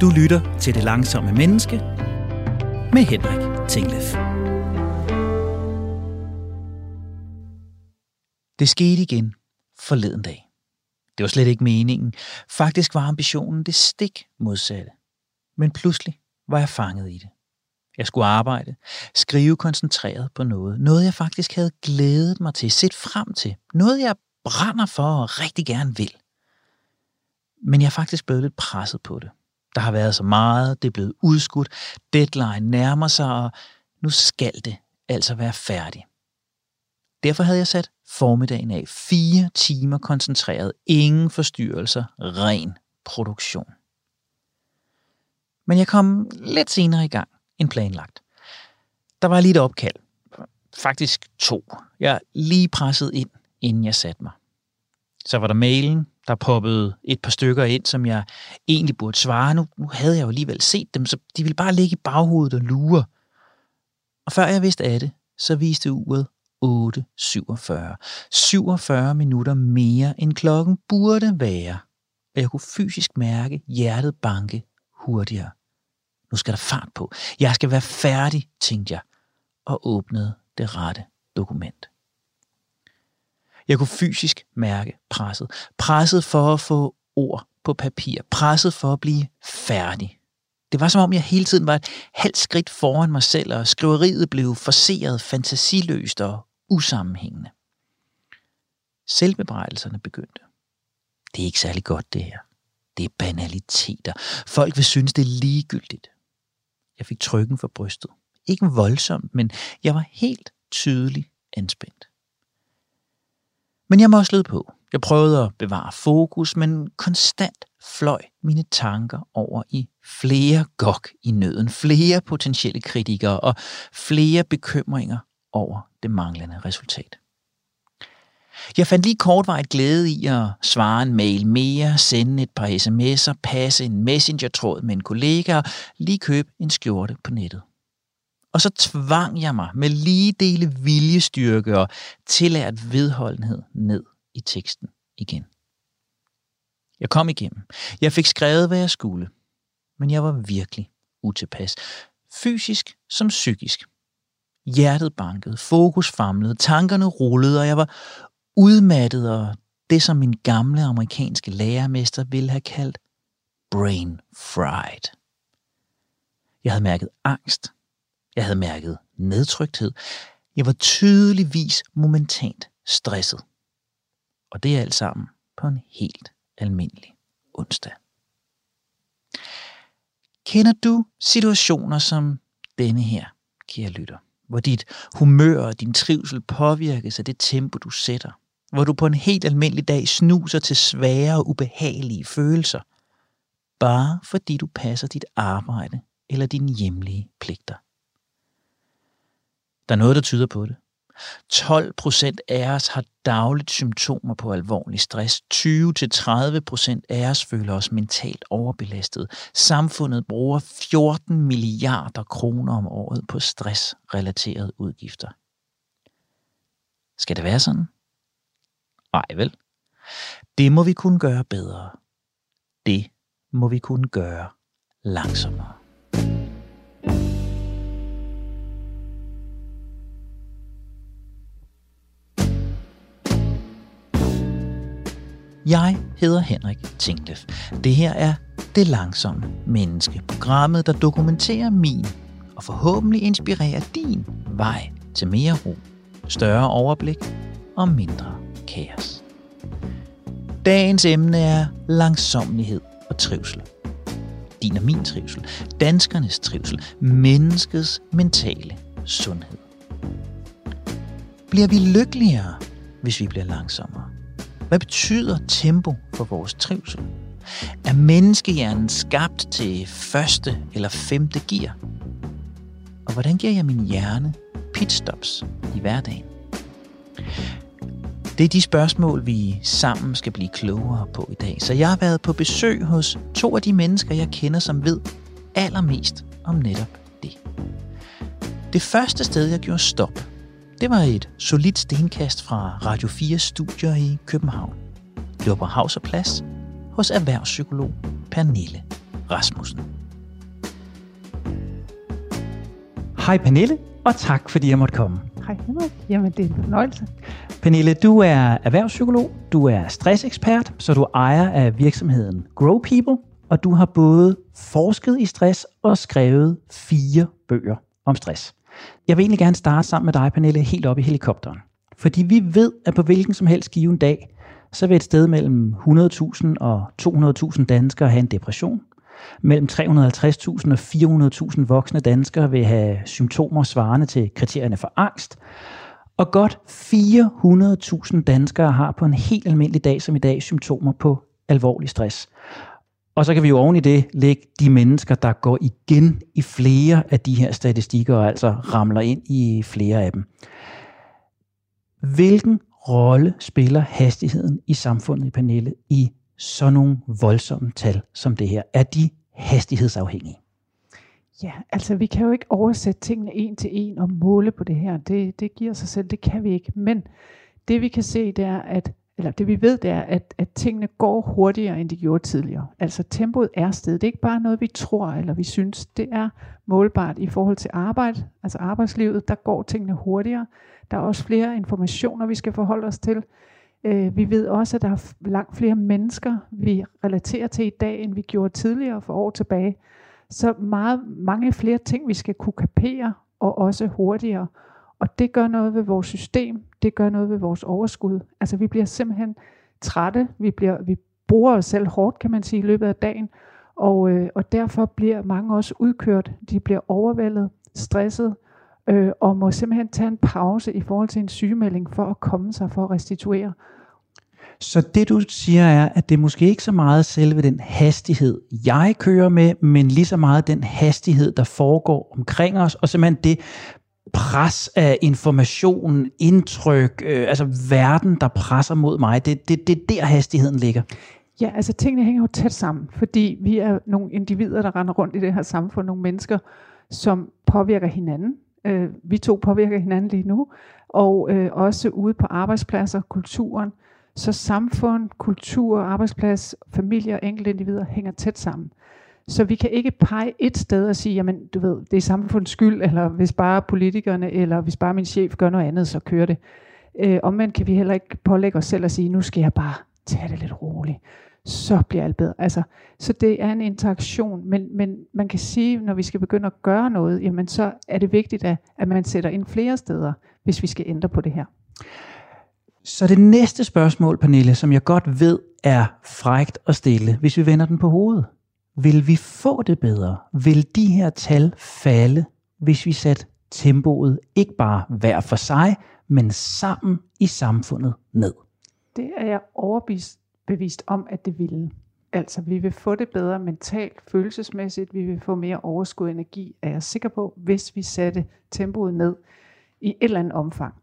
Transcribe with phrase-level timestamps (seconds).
[0.00, 1.76] Du lytter til Det Langsomme Menneske
[2.92, 4.14] med Henrik Tinglef.
[8.58, 9.34] Det skete igen
[9.80, 10.50] forleden dag.
[11.18, 12.12] Det var slet ikke meningen.
[12.50, 14.90] Faktisk var ambitionen det stik modsatte.
[15.56, 17.28] Men pludselig var jeg fanget i det.
[17.98, 18.74] Jeg skulle arbejde,
[19.14, 20.80] skrive koncentreret på noget.
[20.80, 23.56] Noget, jeg faktisk havde glædet mig til, set frem til.
[23.74, 26.16] Noget, jeg brænder for og rigtig gerne vil.
[27.62, 29.30] Men jeg er faktisk blevet lidt presset på det.
[29.74, 31.68] Der har været så meget, det er blevet udskudt,
[32.12, 33.50] deadline nærmer sig, og
[34.00, 34.76] nu skal det
[35.08, 36.04] altså være færdigt.
[37.22, 43.72] Derfor havde jeg sat formiddagen af fire timer koncentreret, ingen forstyrrelser, ren produktion.
[45.66, 48.22] Men jeg kom lidt senere i gang end planlagt.
[49.22, 49.94] Der var lige et opkald.
[50.76, 51.64] Faktisk to.
[52.00, 53.30] Jeg lige presset ind,
[53.60, 54.32] inden jeg satte mig.
[55.24, 58.24] Så var der mailen, der poppede et par stykker ind, som jeg
[58.68, 59.54] egentlig burde svare.
[59.54, 62.54] Nu, nu havde jeg jo alligevel set dem, så de ville bare ligge i baghovedet
[62.54, 63.04] og lure.
[64.26, 66.26] Og før jeg vidste af det, så viste uret
[66.64, 68.28] 8.47.
[68.30, 71.78] 47 minutter mere, end klokken burde være.
[72.34, 75.50] Og jeg kunne fysisk mærke hjertet banke hurtigere.
[76.32, 77.12] Nu skal der fart på.
[77.40, 79.00] Jeg skal være færdig, tænkte jeg,
[79.66, 81.04] og åbnede det rette
[81.36, 81.88] dokument.
[83.68, 85.50] Jeg kunne fysisk mærke presset.
[85.78, 88.22] Presset for at få ord på papir.
[88.30, 90.18] Presset for at blive færdig.
[90.72, 93.66] Det var som om, jeg hele tiden var et halvt skridt foran mig selv, og
[93.66, 97.50] skriveriet blev forseret, fantasiløst og usammenhængende.
[99.06, 100.40] Selvbebrejdelserne begyndte.
[101.34, 102.38] Det er ikke særlig godt, det her.
[102.96, 104.12] Det er banaliteter.
[104.46, 106.08] Folk vil synes, det er ligegyldigt.
[106.98, 108.10] Jeg fik trykken for brystet.
[108.46, 109.50] Ikke voldsomt, men
[109.84, 112.07] jeg var helt tydelig anspændt.
[113.88, 114.72] Men jeg måslede på.
[114.92, 117.64] Jeg prøvede at bevare fokus, men konstant
[117.98, 119.88] fløj mine tanker over i
[120.20, 123.54] flere gok i nøden, flere potentielle kritikere og
[123.92, 125.18] flere bekymringer
[125.52, 127.18] over det manglende resultat.
[128.76, 133.34] Jeg fandt lige kortvarigt glæde i at svare en mail mere, sende et par sms'er,
[133.42, 135.64] passe en messenger-tråd med en kollega og
[135.98, 137.62] lige købe en skjorte på nettet.
[138.52, 141.88] Og så tvang jeg mig med lige dele viljestyrke og
[142.26, 144.04] tillært vedholdenhed ned
[144.34, 145.46] i teksten igen.
[147.00, 147.62] Jeg kom igennem.
[148.00, 149.28] Jeg fik skrevet, hvad jeg skulle.
[149.98, 150.90] Men jeg var virkelig
[151.22, 151.76] utilpas.
[152.42, 153.84] Fysisk som psykisk.
[154.66, 157.94] Hjertet bankede, fokus famlede, tankerne rullede, og jeg var
[158.56, 159.56] udmattet og
[159.90, 162.98] det, som min gamle amerikanske lærermester ville have kaldt
[163.70, 165.14] brain fried.
[166.64, 167.72] Jeg havde mærket angst.
[168.38, 169.92] Jeg havde mærket nedtrykthed.
[170.56, 173.40] Jeg var tydeligvis momentant stresset.
[174.50, 175.26] Og det er alt sammen
[175.56, 177.14] på en helt almindelig
[177.54, 177.92] onsdag.
[180.46, 182.40] Kender du situationer som
[182.78, 183.24] denne her,
[183.68, 184.18] kære lytter,
[184.48, 184.84] hvor dit
[185.14, 188.32] humør og din trivsel påvirkes af det tempo, du sætter?
[188.72, 192.80] Hvor du på en helt almindelig dag snuser til svære og ubehagelige følelser,
[193.78, 196.00] bare fordi du passer dit arbejde
[196.30, 197.74] eller dine hjemlige pligter.
[199.88, 200.76] Der er noget, der tyder på det.
[201.48, 205.42] 12 procent af os har dagligt symptomer på alvorlig stress.
[205.54, 209.50] 20-30 procent af os føler os mentalt overbelastet.
[209.54, 215.28] Samfundet bruger 14 milliarder kroner om året på stressrelaterede udgifter.
[217.18, 217.86] Skal det være sådan?
[219.12, 219.54] Nej vel.
[220.58, 221.90] Det må vi kunne gøre bedre.
[222.86, 223.10] Det
[223.52, 224.48] må vi kunne gøre
[225.04, 225.87] langsommere.
[235.68, 237.44] Jeg hedder Henrik Tinglef.
[237.84, 238.34] Det her er
[238.74, 240.22] Det Langsomme Menneske.
[240.28, 242.06] Programmet, der dokumenterer min
[242.56, 245.76] og forhåbentlig inspirerer din vej til mere ro,
[246.28, 247.18] større overblik
[247.76, 248.34] og mindre
[248.68, 249.24] kaos.
[250.66, 252.80] Dagens emne er langsomlighed
[253.10, 253.62] og trivsel.
[254.62, 255.46] Din og min trivsel,
[255.80, 259.58] danskernes trivsel, menneskets mentale sundhed.
[261.50, 262.54] Bliver vi lykkeligere,
[263.02, 264.17] hvis vi bliver langsommere?
[264.68, 267.00] Hvad betyder tempo for vores trivsel?
[267.84, 271.76] Er menneskehjernen skabt til første eller femte gear?
[273.06, 274.34] Og hvordan giver jeg min hjerne
[274.74, 275.44] pitstops
[275.76, 276.24] i hverdagen?
[278.38, 281.56] Det er de spørgsmål, vi sammen skal blive klogere på i dag.
[281.60, 285.00] Så jeg har været på besøg hos to af de mennesker, jeg kender, som ved
[285.54, 287.38] allermest om netop det.
[288.72, 290.28] Det første sted, jeg gjorde stop,
[290.80, 294.74] det var et solidt stenkast fra Radio 4 studier i København.
[295.38, 296.44] Det var på Havs og Plads
[296.92, 297.90] hos erhvervspsykolog
[298.30, 298.82] Pernille
[299.30, 299.80] Rasmussen.
[303.18, 305.20] Hej Pernille, og tak fordi jeg måtte komme.
[305.46, 305.92] Hej Henrik.
[306.08, 307.06] Jamen, det er en fornøjelse.
[307.62, 313.16] Pernille, du er erhvervspsykolog, du er stressekspert, så du ejer af virksomheden Grow People,
[313.50, 317.76] og du har både forsket i stress og skrevet fire bøger
[318.06, 318.54] om stress.
[319.08, 321.58] Jeg vil egentlig gerne starte sammen med dig, Pernille, helt op i helikopteren.
[321.96, 324.28] Fordi vi ved, at på hvilken som helst given dag,
[324.72, 328.80] så vil et sted mellem 100.000 og 200.000 danskere have en depression.
[329.42, 335.38] Mellem 350.000 og 400.000 voksne danskere vil have symptomer svarende til kriterierne for angst.
[336.16, 336.58] Og godt
[338.14, 342.28] 400.000 danskere har på en helt almindelig dag som i dag symptomer på alvorlig stress.
[343.18, 346.42] Og så kan vi jo oven i det lægge de mennesker, der går igen i
[346.42, 350.24] flere af de her statistikker, og altså ramler ind i flere af dem.
[352.14, 358.48] Hvilken rolle spiller hastigheden i samfundet i panelet i sådan nogle voldsomme tal som det
[358.48, 358.62] her?
[358.74, 360.38] Er de hastighedsafhængige?
[361.42, 364.76] Ja, altså vi kan jo ikke oversætte tingene en til en og måle på det
[364.76, 364.96] her.
[364.96, 366.72] Det, det giver sig selv, det kan vi ikke.
[366.74, 367.02] Men
[367.68, 370.48] det vi kan se, det er, at eller det vi ved, det er, at, at
[370.48, 372.66] tingene går hurtigere, end de gjorde tidligere.
[372.78, 374.00] Altså tempoet er stedet.
[374.00, 375.86] Det er ikke bare noget, vi tror eller vi synes.
[375.86, 376.28] Det er
[376.66, 379.28] målbart i forhold til arbejde, altså arbejdslivet.
[379.28, 380.46] Der går tingene hurtigere.
[380.90, 383.22] Der er også flere informationer, vi skal forholde os til.
[383.84, 388.02] Øh, vi ved også, at der er langt flere mennesker, vi relaterer til i dag,
[388.02, 389.76] end vi gjorde tidligere for år tilbage.
[390.30, 394.46] Så meget, mange flere ting, vi skal kunne kapere, og også hurtigere.
[395.00, 398.20] Og det gør noget ved vores system, det gør noget ved vores overskud.
[398.40, 399.36] Altså vi bliver simpelthen
[399.80, 400.96] trætte, vi, bliver, vi
[401.26, 403.28] bruger os selv hårdt, kan man sige, i løbet af dagen,
[403.76, 408.34] og, øh, og derfor bliver mange også udkørt, de bliver overvældet, stresset,
[408.88, 412.52] øh, og må simpelthen tage en pause i forhold til en sygemelding for at komme
[412.52, 413.52] sig for at restituere.
[414.60, 418.40] Så det du siger er, at det er måske ikke så meget selve den hastighed,
[418.64, 423.18] jeg kører med, men lige så meget den hastighed, der foregår omkring os, og simpelthen
[423.24, 423.40] det
[424.12, 429.26] pres af information, indtryk, øh, altså verden, der presser mod mig.
[429.26, 430.82] Det, det, det er der hastigheden ligger.
[431.40, 435.16] Ja, altså tingene hænger jo tæt sammen, fordi vi er nogle individer, der render rundt
[435.16, 436.38] i det her samfund, nogle mennesker,
[436.90, 438.36] som påvirker hinanden.
[438.64, 440.48] Øh, vi to påvirker hinanden lige nu,
[440.88, 443.72] og øh, også ude på arbejdspladser, kulturen.
[444.16, 448.72] Så samfund, kultur, arbejdsplads, familie og enkelte individer hænger tæt sammen.
[449.28, 452.50] Så vi kan ikke pege et sted og sige, jamen du ved, det er samfundets
[452.50, 456.26] skyld, eller hvis bare politikerne, eller hvis bare min chef gør noget andet, så kører
[456.26, 456.36] det.
[457.00, 459.74] Øh, omvendt kan vi heller ikke pålægge os selv at sige, nu skal jeg bare
[460.06, 460.98] tage det lidt roligt.
[461.44, 462.34] Så bliver alt bedre.
[462.38, 462.62] Altså,
[462.98, 466.62] så det er en interaktion, men, men man kan sige, når vi skal begynde at
[466.62, 470.12] gøre noget, jamen så er det vigtigt, at, at man sætter ind flere steder,
[470.44, 471.44] hvis vi skal ændre på det her.
[472.84, 477.46] Så det næste spørgsmål, Pernille, som jeg godt ved er frægt at stille, hvis vi
[477.46, 478.24] vender den på hovedet.
[478.82, 480.16] Vil vi få det bedre?
[480.32, 482.24] Vil de her tal falde,
[482.58, 485.76] hvis vi satte tempoet ikke bare hver for sig,
[486.08, 488.34] men sammen i samfundet ned?
[488.96, 491.70] Det er jeg overbevist om, at det ville.
[492.12, 496.56] Altså, vi vil få det bedre mentalt, følelsesmæssigt, vi vil få mere overskud og energi,
[496.62, 499.16] er jeg sikker på, hvis vi sætter tempoet ned
[499.80, 500.74] i et eller andet omfang.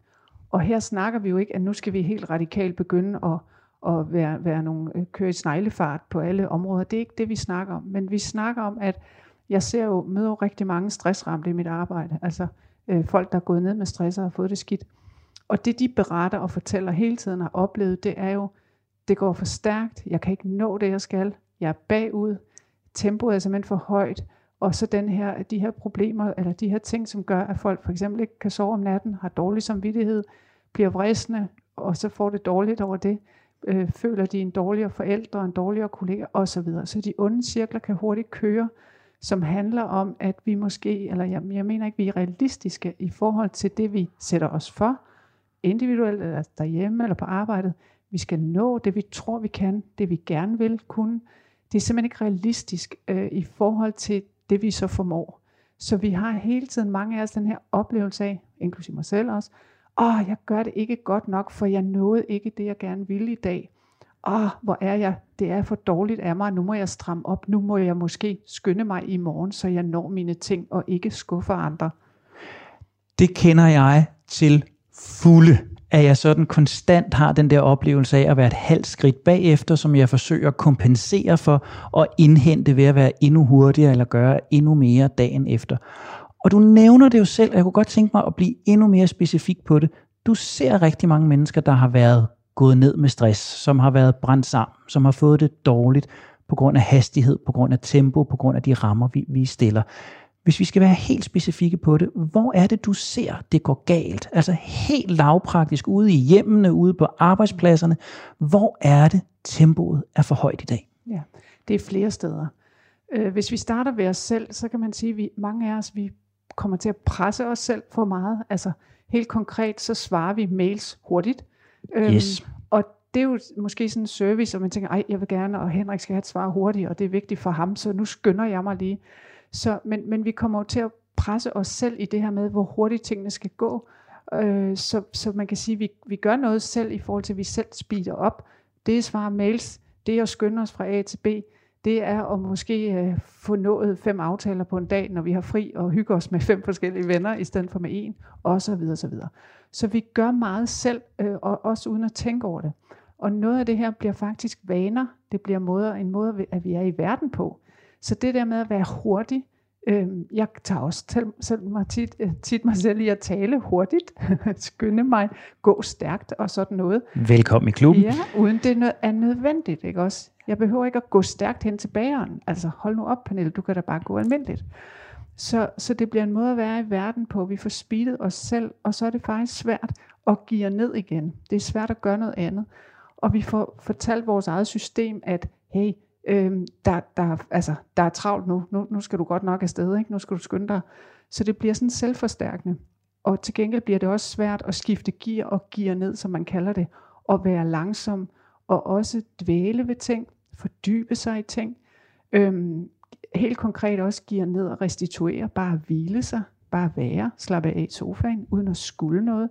[0.50, 3.39] Og her snakker vi jo ikke, at nu skal vi helt radikalt begynde at
[3.88, 6.83] at være, være nogle, øh, køre i sneglefart på alle områder.
[6.83, 7.83] Det er ikke det, vi snakker om.
[7.86, 9.02] Men vi snakker om, at
[9.50, 12.19] jeg ser jo, møder jo rigtig mange stressramte i mit arbejde.
[12.21, 12.47] Altså
[12.88, 14.83] øh, folk, der er gået ned med stress og har fået det skidt.
[15.47, 18.50] Og det, de beretter og fortæller hele tiden har oplevet, det er jo,
[19.07, 20.04] det går for stærkt.
[20.06, 21.35] Jeg kan ikke nå det, jeg skal.
[21.59, 22.35] Jeg er bagud.
[22.94, 24.23] Tempoet er simpelthen for højt.
[24.59, 27.83] Og så den her, de her problemer, eller de her ting, som gør, at folk
[27.83, 30.23] for eksempel ikke kan sove om natten, har dårlig samvittighed,
[30.73, 33.19] bliver vrisne, og så får det dårligt over det
[33.68, 36.68] øh, føler de en dårligere forældre, en dårligere kollega osv.
[36.86, 38.69] Så de onde cirkler kan hurtigt køre,
[39.22, 43.10] som handler om, at vi måske, eller jeg, jeg mener ikke, vi er realistiske i
[43.10, 45.02] forhold til det, vi sætter os for,
[45.64, 47.74] individuelt eller derhjemme eller på arbejdet.
[48.12, 51.22] Vi skal nå det, vi tror, vi kan, det vi gerne vil kunne.
[51.72, 55.42] Det er simpelthen ikke realistisk øh, i forhold til det, vi så formår.
[55.80, 59.31] Så vi har hele tiden mange af os den her oplevelse af, inklusive mig selv
[59.31, 59.52] også,
[59.97, 63.31] åh, jeg gør det ikke godt nok, for jeg nåede ikke det, jeg gerne ville
[63.31, 63.69] i dag.
[64.28, 67.47] Åh, hvor er jeg, det er for dårligt af mig, nu må jeg stramme op,
[67.47, 71.11] nu må jeg måske skynde mig i morgen, så jeg når mine ting og ikke
[71.11, 71.90] skuffer andre.
[73.19, 74.64] Det kender jeg til
[75.21, 75.57] fulde,
[75.92, 79.75] at jeg sådan konstant har den der oplevelse af at være et halvt skridt bagefter,
[79.75, 84.40] som jeg forsøger at kompensere for og indhente ved at være endnu hurtigere eller gøre
[84.52, 85.78] endnu mere dagen efter.
[86.45, 88.87] Og du nævner det jo selv, og jeg kunne godt tænke mig at blive endnu
[88.87, 89.90] mere specifik på det.
[90.25, 94.16] Du ser rigtig mange mennesker, der har været gået ned med stress, som har været
[94.16, 96.07] brændt sammen, som har fået det dårligt
[96.47, 99.45] på grund af hastighed, på grund af tempo, på grund af de rammer, vi, vi
[99.45, 99.81] stiller.
[100.44, 103.83] Hvis vi skal være helt specifikke på det, hvor er det, du ser, det går
[103.85, 104.30] galt?
[104.33, 107.97] Altså helt lavpraktisk ude i hjemmene, ude på arbejdspladserne.
[108.37, 110.90] Hvor er det, tempoet er for højt i dag?
[111.09, 111.21] Ja,
[111.68, 112.45] det er flere steder.
[113.16, 115.78] Øh, hvis vi starter ved os selv, så kan man sige, at vi, mange af
[115.78, 116.11] os vi
[116.56, 118.44] kommer til at presse os selv for meget.
[118.50, 118.71] Altså
[119.07, 121.45] helt konkret, så svarer vi mails hurtigt.
[121.95, 122.47] Øhm, yes.
[122.69, 122.83] og
[123.14, 125.69] det er jo måske sådan en service, og man tænker, ej, jeg vil gerne, og
[125.69, 128.45] Henrik skal have et svar hurtigt, og det er vigtigt for ham, så nu skynder
[128.45, 129.00] jeg mig lige.
[129.52, 132.50] Så, men, men vi kommer jo til at presse os selv i det her med,
[132.50, 133.88] hvor hurtigt tingene skal gå.
[134.33, 137.33] Øh, så, så man kan sige, at vi, vi gør noget selv i forhold til,
[137.33, 138.45] at vi selv speeder op.
[138.85, 141.28] Det er svare mails, det er at skynde os fra A til B,
[141.85, 145.42] det er at måske øh, få nået fem aftaler på en dag, når vi har
[145.42, 148.75] fri, og hygge os med fem forskellige venner, i stedet for med en, og så
[148.75, 149.30] videre, så videre.
[149.71, 152.71] Så vi gør meget selv, øh, og også uden at tænke over det.
[153.18, 155.06] Og noget af det her bliver faktisk vaner.
[155.31, 157.59] Det bliver måder, en måde, at vi er i verden på.
[158.01, 159.45] Så det der med at være hurtig,
[159.87, 163.59] øh, jeg tager også til, selv mig tit, øh, tit mig selv i at tale
[163.59, 164.11] hurtigt,
[164.56, 165.30] skynde mig,
[165.61, 167.01] gå stærkt og sådan noget.
[167.27, 168.04] Velkommen i klubben.
[168.04, 170.30] Ja, uden det er nødvendigt, ikke også?
[170.47, 172.42] Jeg behøver ikke at gå stærkt hen til bageren.
[172.47, 174.63] Altså hold nu op, Pernille, du kan da bare gå almindeligt.
[175.35, 177.45] Så, så det bliver en måde at være i verden på.
[177.45, 179.92] Vi får speedet os selv, og så er det faktisk svært
[180.27, 181.33] at give ned igen.
[181.49, 182.65] Det er svært at gøre noget andet.
[183.18, 185.92] Og vi får fortalt vores eget system, at hey,
[186.28, 188.64] øhm, der, der, altså, der er travlt nu.
[188.72, 188.88] nu.
[188.92, 190.12] Nu skal du godt nok afsted, ikke?
[190.12, 190.82] nu skal du skynde dig.
[191.30, 192.78] Så det bliver sådan selvforstærkende.
[193.24, 196.46] Og til gengæld bliver det også svært at skifte gear og gear ned, som man
[196.46, 196.88] kalder det,
[197.24, 198.30] og være langsom,
[198.68, 200.28] og også dvæle ved ting,
[200.58, 201.78] fordybe sig i ting.
[202.32, 202.90] Øhm,
[203.36, 206.42] helt konkret også gear ned og restituere, bare hvile sig,
[206.72, 209.50] bare være, slappe af i sofaen, uden at skulle noget.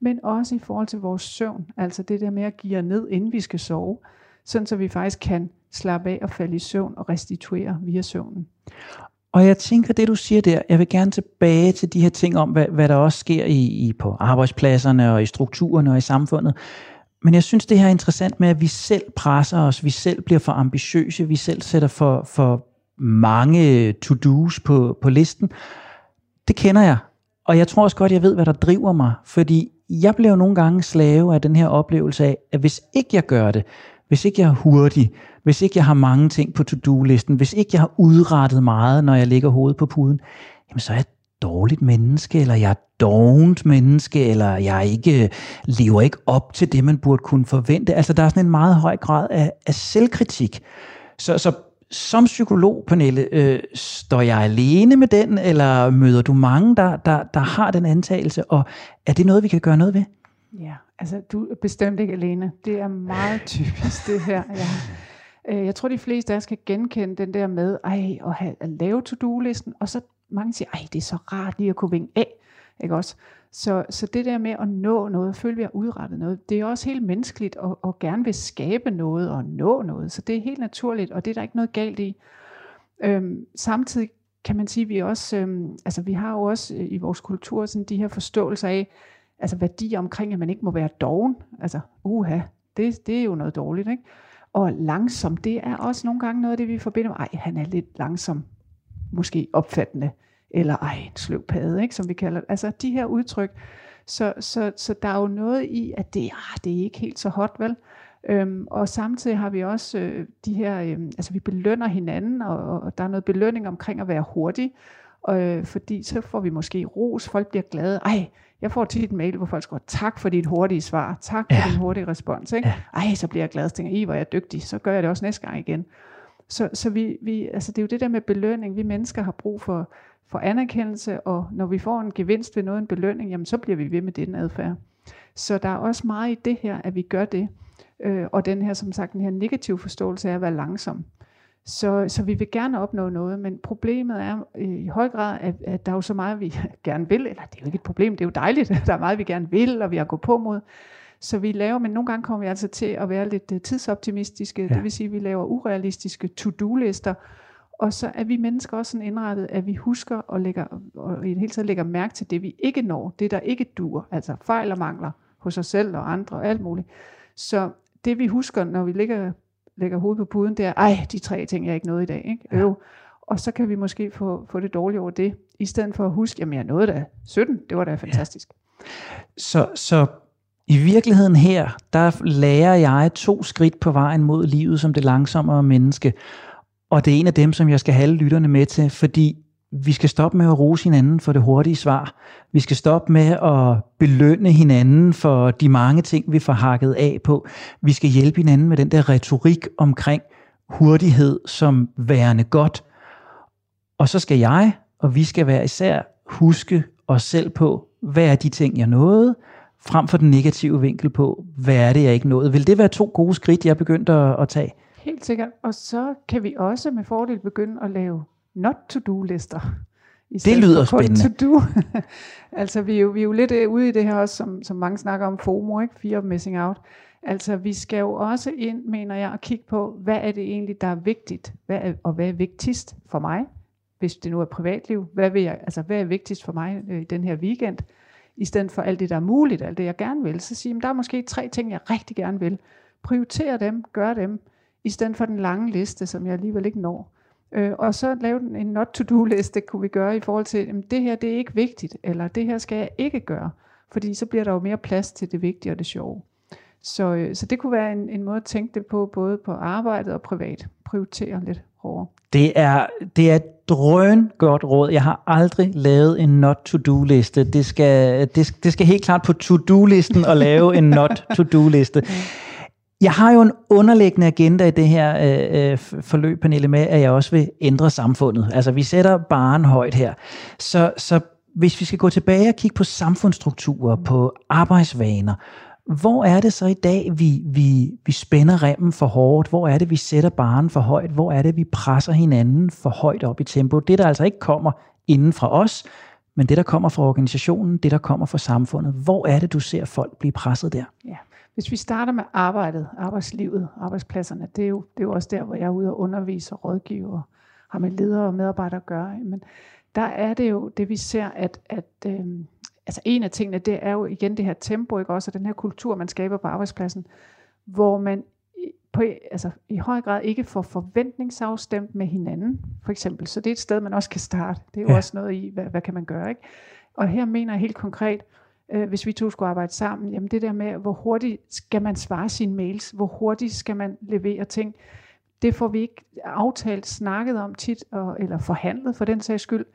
[0.00, 3.32] Men også i forhold til vores søvn, altså det der med at gear ned, inden
[3.32, 3.98] vi skal sove,
[4.44, 8.46] sådan så vi faktisk kan slappe af og falde i søvn og restituere via søvnen.
[9.32, 12.38] Og jeg tænker, det du siger der, jeg vil gerne tilbage til de her ting
[12.38, 16.00] om, hvad, hvad der også sker i, i på arbejdspladserne og i strukturerne og i
[16.00, 16.56] samfundet.
[17.24, 20.22] Men jeg synes, det her er interessant med, at vi selv presser os, vi selv
[20.22, 22.66] bliver for ambitiøse, vi selv sætter for, for
[23.02, 25.50] mange to-dos på, på listen.
[26.48, 26.96] Det kender jeg.
[27.44, 29.12] Og jeg tror også godt, jeg ved, hvad der driver mig.
[29.24, 33.10] Fordi jeg bliver jo nogle gange slave af den her oplevelse af, at hvis ikke
[33.12, 33.64] jeg gør det,
[34.12, 37.70] hvis ikke jeg er hurtig, hvis ikke jeg har mange ting på to-do-listen, hvis ikke
[37.72, 40.20] jeg har udrettet meget, når jeg ligger hovedet på puden,
[40.70, 41.04] jamen så er jeg
[41.42, 45.28] dårligt menneske, eller jeg er dovent menneske, eller jeg ikke øh,
[45.64, 47.94] lever ikke op til det, man burde kunne forvente.
[47.94, 50.60] Altså der er sådan en meget høj grad af, af selvkritik.
[51.18, 51.52] Så, så
[51.90, 57.22] som psykolog, Pernille, øh, står jeg alene med den, eller møder du mange, der, der,
[57.34, 58.64] der har den antagelse, og
[59.06, 60.04] er det noget, vi kan gøre noget ved?
[60.52, 62.52] Ja, altså du er bestemt ikke alene.
[62.64, 64.42] Det er meget typisk det her.
[64.48, 65.56] Ja.
[65.56, 68.56] Øh, jeg tror, de fleste af os kan genkende den der med ej, at, have,
[68.60, 71.90] at lave to-do-listen, og så mange siger, ej, det er så rart lige at kunne
[71.90, 72.34] vinge af.
[72.82, 73.16] Ikke også?
[73.50, 76.64] Så, så det der med at nå noget, føle vi har udrettet noget, det er
[76.64, 80.12] også helt menneskeligt at, at gerne vil skabe noget og nå noget.
[80.12, 82.16] Så det er helt naturligt, og det er der ikke noget galt i.
[83.04, 84.10] Øhm, samtidig
[84.44, 87.66] kan man sige, at vi også, øhm, altså vi har jo også i vores kultur
[87.66, 88.88] sådan de her forståelser af,
[89.42, 91.36] altså værdier omkring, at man ikke må være doven.
[91.60, 92.40] Altså, uha,
[92.76, 94.02] det, det er jo noget dårligt, ikke?
[94.52, 97.56] Og langsom, det er også nogle gange noget af det, vi forbinder med, ej, han
[97.56, 98.44] er lidt langsom,
[99.12, 100.10] måske opfattende
[100.50, 102.50] eller ej, en sløv pade, ikke, som vi kalder det.
[102.50, 103.50] Altså de her udtryk.
[104.06, 107.18] Så, så, så der er jo noget i, at det, ah, det er ikke helt
[107.18, 107.76] så hot, vel?
[108.28, 112.80] Øhm, og samtidig har vi også øh, de her, øh, altså vi belønner hinanden, og,
[112.80, 114.72] og der er noget belønning omkring at være hurtig,
[115.30, 118.00] øh, fordi så får vi måske ros, folk bliver glade.
[118.04, 118.28] Ej,
[118.62, 121.54] jeg får tit en mail, hvor folk skriver, tak for dit hurtige svar, tak for
[121.54, 121.70] ja.
[121.70, 122.52] din hurtige respons.
[122.52, 122.68] Ikke?
[122.68, 122.74] Ja.
[122.94, 125.02] Ej, så bliver jeg glad, og tænker, I hvor er jeg dygtig, så gør jeg
[125.02, 125.86] det også næste gang igen.
[126.48, 129.32] Så, så vi, vi, altså det er jo det der med belønning, vi mennesker har
[129.32, 129.92] brug for,
[130.26, 133.76] for anerkendelse, og når vi får en gevinst ved noget, en belønning, jamen så bliver
[133.76, 134.74] vi ved med den adfærd.
[135.34, 137.48] Så der er også meget i det her, at vi gør det.
[138.04, 141.04] Øh, og den her, som sagt, den her negative forståelse af at være langsom.
[141.64, 145.54] Så, så vi vil gerne opnå noget, men problemet er øh, i høj grad, at,
[145.66, 146.54] at der er jo så meget, vi
[146.84, 148.98] gerne vil, eller det er jo ikke et problem, det er jo dejligt, der er
[148.98, 150.60] meget, vi gerne vil, og vi har gået på mod.
[151.20, 154.62] Så vi laver, men nogle gange kommer vi altså til at være lidt øh, tidsoptimistiske,
[154.62, 154.74] ja.
[154.74, 157.14] det vil sige, at vi laver urealistiske to-do-lister,
[157.72, 160.64] og så er vi mennesker også sådan indrettet, at vi husker og, lægger,
[160.94, 163.64] og i det hele taget lægger mærke til det, vi ikke når, det der ikke
[163.64, 166.88] dur, altså fejl og mangler hos os selv og andre og alt muligt.
[167.36, 167.70] Så
[168.04, 169.32] det vi husker, når vi lægger,
[169.76, 172.22] lægger hovedet på puden, det er, ej, de tre ting, jeg ikke nåede i dag.
[172.24, 172.48] Ikke?
[172.52, 172.56] Ja.
[172.56, 172.82] Øv.
[173.22, 176.12] Og så kan vi måske få, få det dårligt over det, i stedet for at
[176.12, 178.48] huske, jamen jeg nåede da 17, det var da fantastisk.
[178.80, 178.86] Ja.
[179.38, 180.06] Så, så
[180.66, 185.62] I virkeligheden her, der lærer jeg to skridt på vejen mod livet som det langsommere
[185.62, 186.12] menneske.
[186.90, 189.41] Og det er en af dem, som jeg skal have lytterne med til, fordi
[189.72, 192.14] vi skal stoppe med at rose hinanden for det hurtige svar.
[192.52, 197.18] Vi skal stoppe med at belønne hinanden for de mange ting, vi får hakket af
[197.24, 197.46] på.
[197.80, 200.22] Vi skal hjælpe hinanden med den der retorik omkring
[200.68, 202.84] hurtighed som værende godt.
[203.98, 208.36] Og så skal jeg, og vi skal være især huske os selv på, hvad er
[208.36, 209.36] de ting, jeg nåede,
[209.86, 212.52] frem for den negative vinkel på, hvad er det, jeg ikke nåede.
[212.52, 214.74] Vil det være to gode skridt, jeg begyndte at, at tage?
[214.96, 215.48] Helt sikkert.
[215.62, 218.24] Og så kan vi også med fordel begynde at lave
[218.54, 219.60] not-to-do-lister.
[220.32, 221.34] Det lyder spændende.
[221.34, 221.60] To do.
[222.62, 224.62] altså, vi er, jo, vi er jo lidt øh, ude i det her også, som,
[224.62, 225.94] som mange snakker om FOMO, ikke?
[226.00, 226.76] Fear of missing out.
[227.22, 230.80] Altså, vi skal jo også ind, mener jeg, og kigge på, hvad er det egentlig,
[230.80, 233.44] der er vigtigt, hvad er, og hvad er vigtigst for mig,
[233.98, 235.06] hvis det nu er privatliv.
[235.12, 237.78] Hvad, vil jeg, altså, hvad er vigtigst for mig øh, i den her weekend?
[238.36, 240.40] I stedet for alt det, der er muligt, alt det, jeg gerne vil.
[240.40, 242.58] Så sige, der er måske tre ting, jeg rigtig gerne vil.
[243.02, 244.40] Prioritere dem, gør dem,
[244.84, 247.11] i stedet for den lange liste, som jeg alligevel ikke når.
[247.52, 251.16] Øh, og så lave en not-to-do-liste, kunne vi gøre i forhold til, at det her
[251.16, 253.50] det er ikke vigtigt, eller det her skal jeg ikke gøre.
[253.92, 256.22] Fordi så bliver der jo mere plads til det vigtige og det sjove.
[256.82, 259.52] Så, øh, så det kunne være en, en måde at tænke det på, både på
[259.52, 260.66] arbejdet og privat.
[260.84, 262.06] Prioritere lidt hårdere.
[262.32, 264.90] Det er, det er drøn godt råd.
[264.90, 267.44] Jeg har aldrig lavet en not-to-do-liste.
[267.44, 272.02] Det skal, det, det skal helt klart på to-do-listen at lave en not-to-do-liste.
[273.02, 277.00] Jeg har jo en underliggende agenda i det her øh, øh forløb, Pernille, med, at
[277.00, 278.50] jeg også vil ændre samfundet.
[278.52, 280.14] Altså, vi sætter baren højt her.
[280.58, 281.20] Så, så
[281.54, 285.34] hvis vi skal gå tilbage og kigge på samfundsstrukturer, på arbejdsvaner,
[286.00, 289.48] hvor er det så i dag, vi, vi, vi spænder remmen for hårdt?
[289.48, 291.10] Hvor er det, vi sætter baren for højt?
[291.10, 293.78] Hvor er det, vi presser hinanden for højt op i tempo?
[293.78, 294.72] Det, der altså ikke kommer
[295.06, 295.84] inden fra os,
[296.36, 298.92] men det, der kommer fra organisationen, det, der kommer fra samfundet.
[298.92, 300.84] Hvor er det, du ser folk blive presset der?
[301.04, 301.16] Ja.
[301.54, 305.42] Hvis vi starter med arbejdet, arbejdslivet, arbejdspladserne, det er jo, det er jo også der,
[305.42, 307.22] hvor jeg er ude og undervise og rådgive og
[307.68, 309.18] har med ledere og medarbejdere at gøre.
[309.22, 309.42] Men
[309.94, 312.26] der er det jo det, vi ser, at, at øh,
[312.86, 315.46] altså en af tingene, det er jo igen det her tempo, ikke også, og den
[315.46, 317.06] her kultur, man skaber på arbejdspladsen,
[317.64, 318.24] hvor man
[318.92, 323.26] på, altså, i høj grad ikke får forventningsafstemt med hinanden, for eksempel.
[323.26, 324.60] Så det er et sted, man også kan starte.
[324.74, 324.96] Det er jo ja.
[324.96, 326.40] også noget i, hvad, hvad kan man gøre, ikke?
[326.94, 328.22] Og her mener jeg helt konkret,
[328.72, 331.96] øh, hvis vi to skulle arbejde sammen, jamen det der med, hvor hurtigt skal man
[331.96, 334.74] svare sine mails, hvor hurtigt skal man levere ting,
[335.42, 339.66] det får vi ikke aftalt, snakket om tit, og, eller forhandlet for den sags skyld.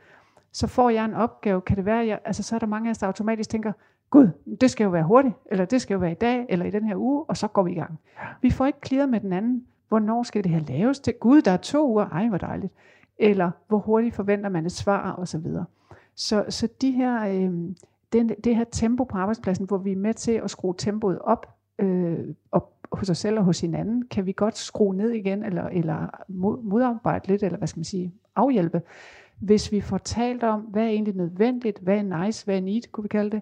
[0.52, 2.92] Så får jeg en opgave, kan det være, jeg, altså så er der mange af
[2.92, 3.72] os, der automatisk tænker,
[4.10, 4.30] gud,
[4.62, 6.84] det skal jo være hurtigt, eller det skal jo være i dag, eller i den
[6.84, 8.00] her uge, og så går vi i gang.
[8.42, 11.14] Vi får ikke klaret med den anden, hvornår skal det her laves til?
[11.20, 12.74] Gud, der er to uger, ej hvor dejligt.
[13.18, 15.66] Eller hvor hurtigt forventer man et svar, og så videre.
[16.16, 17.70] Så, så de her, øh,
[18.14, 21.56] den, det her tempo på arbejdspladsen, hvor vi er med til at skrue tempoet op,
[21.80, 22.20] øh,
[22.52, 26.08] op hos os selv og hos hinanden, kan vi godt skrue ned igen, eller, eller
[26.28, 28.82] mod, modarbejde lidt, eller hvad skal man sige, afhjælpe,
[29.40, 32.92] hvis vi får talt om, hvad er egentlig nødvendigt, hvad er nice, hvad er neat,
[32.92, 33.42] kunne vi kalde det,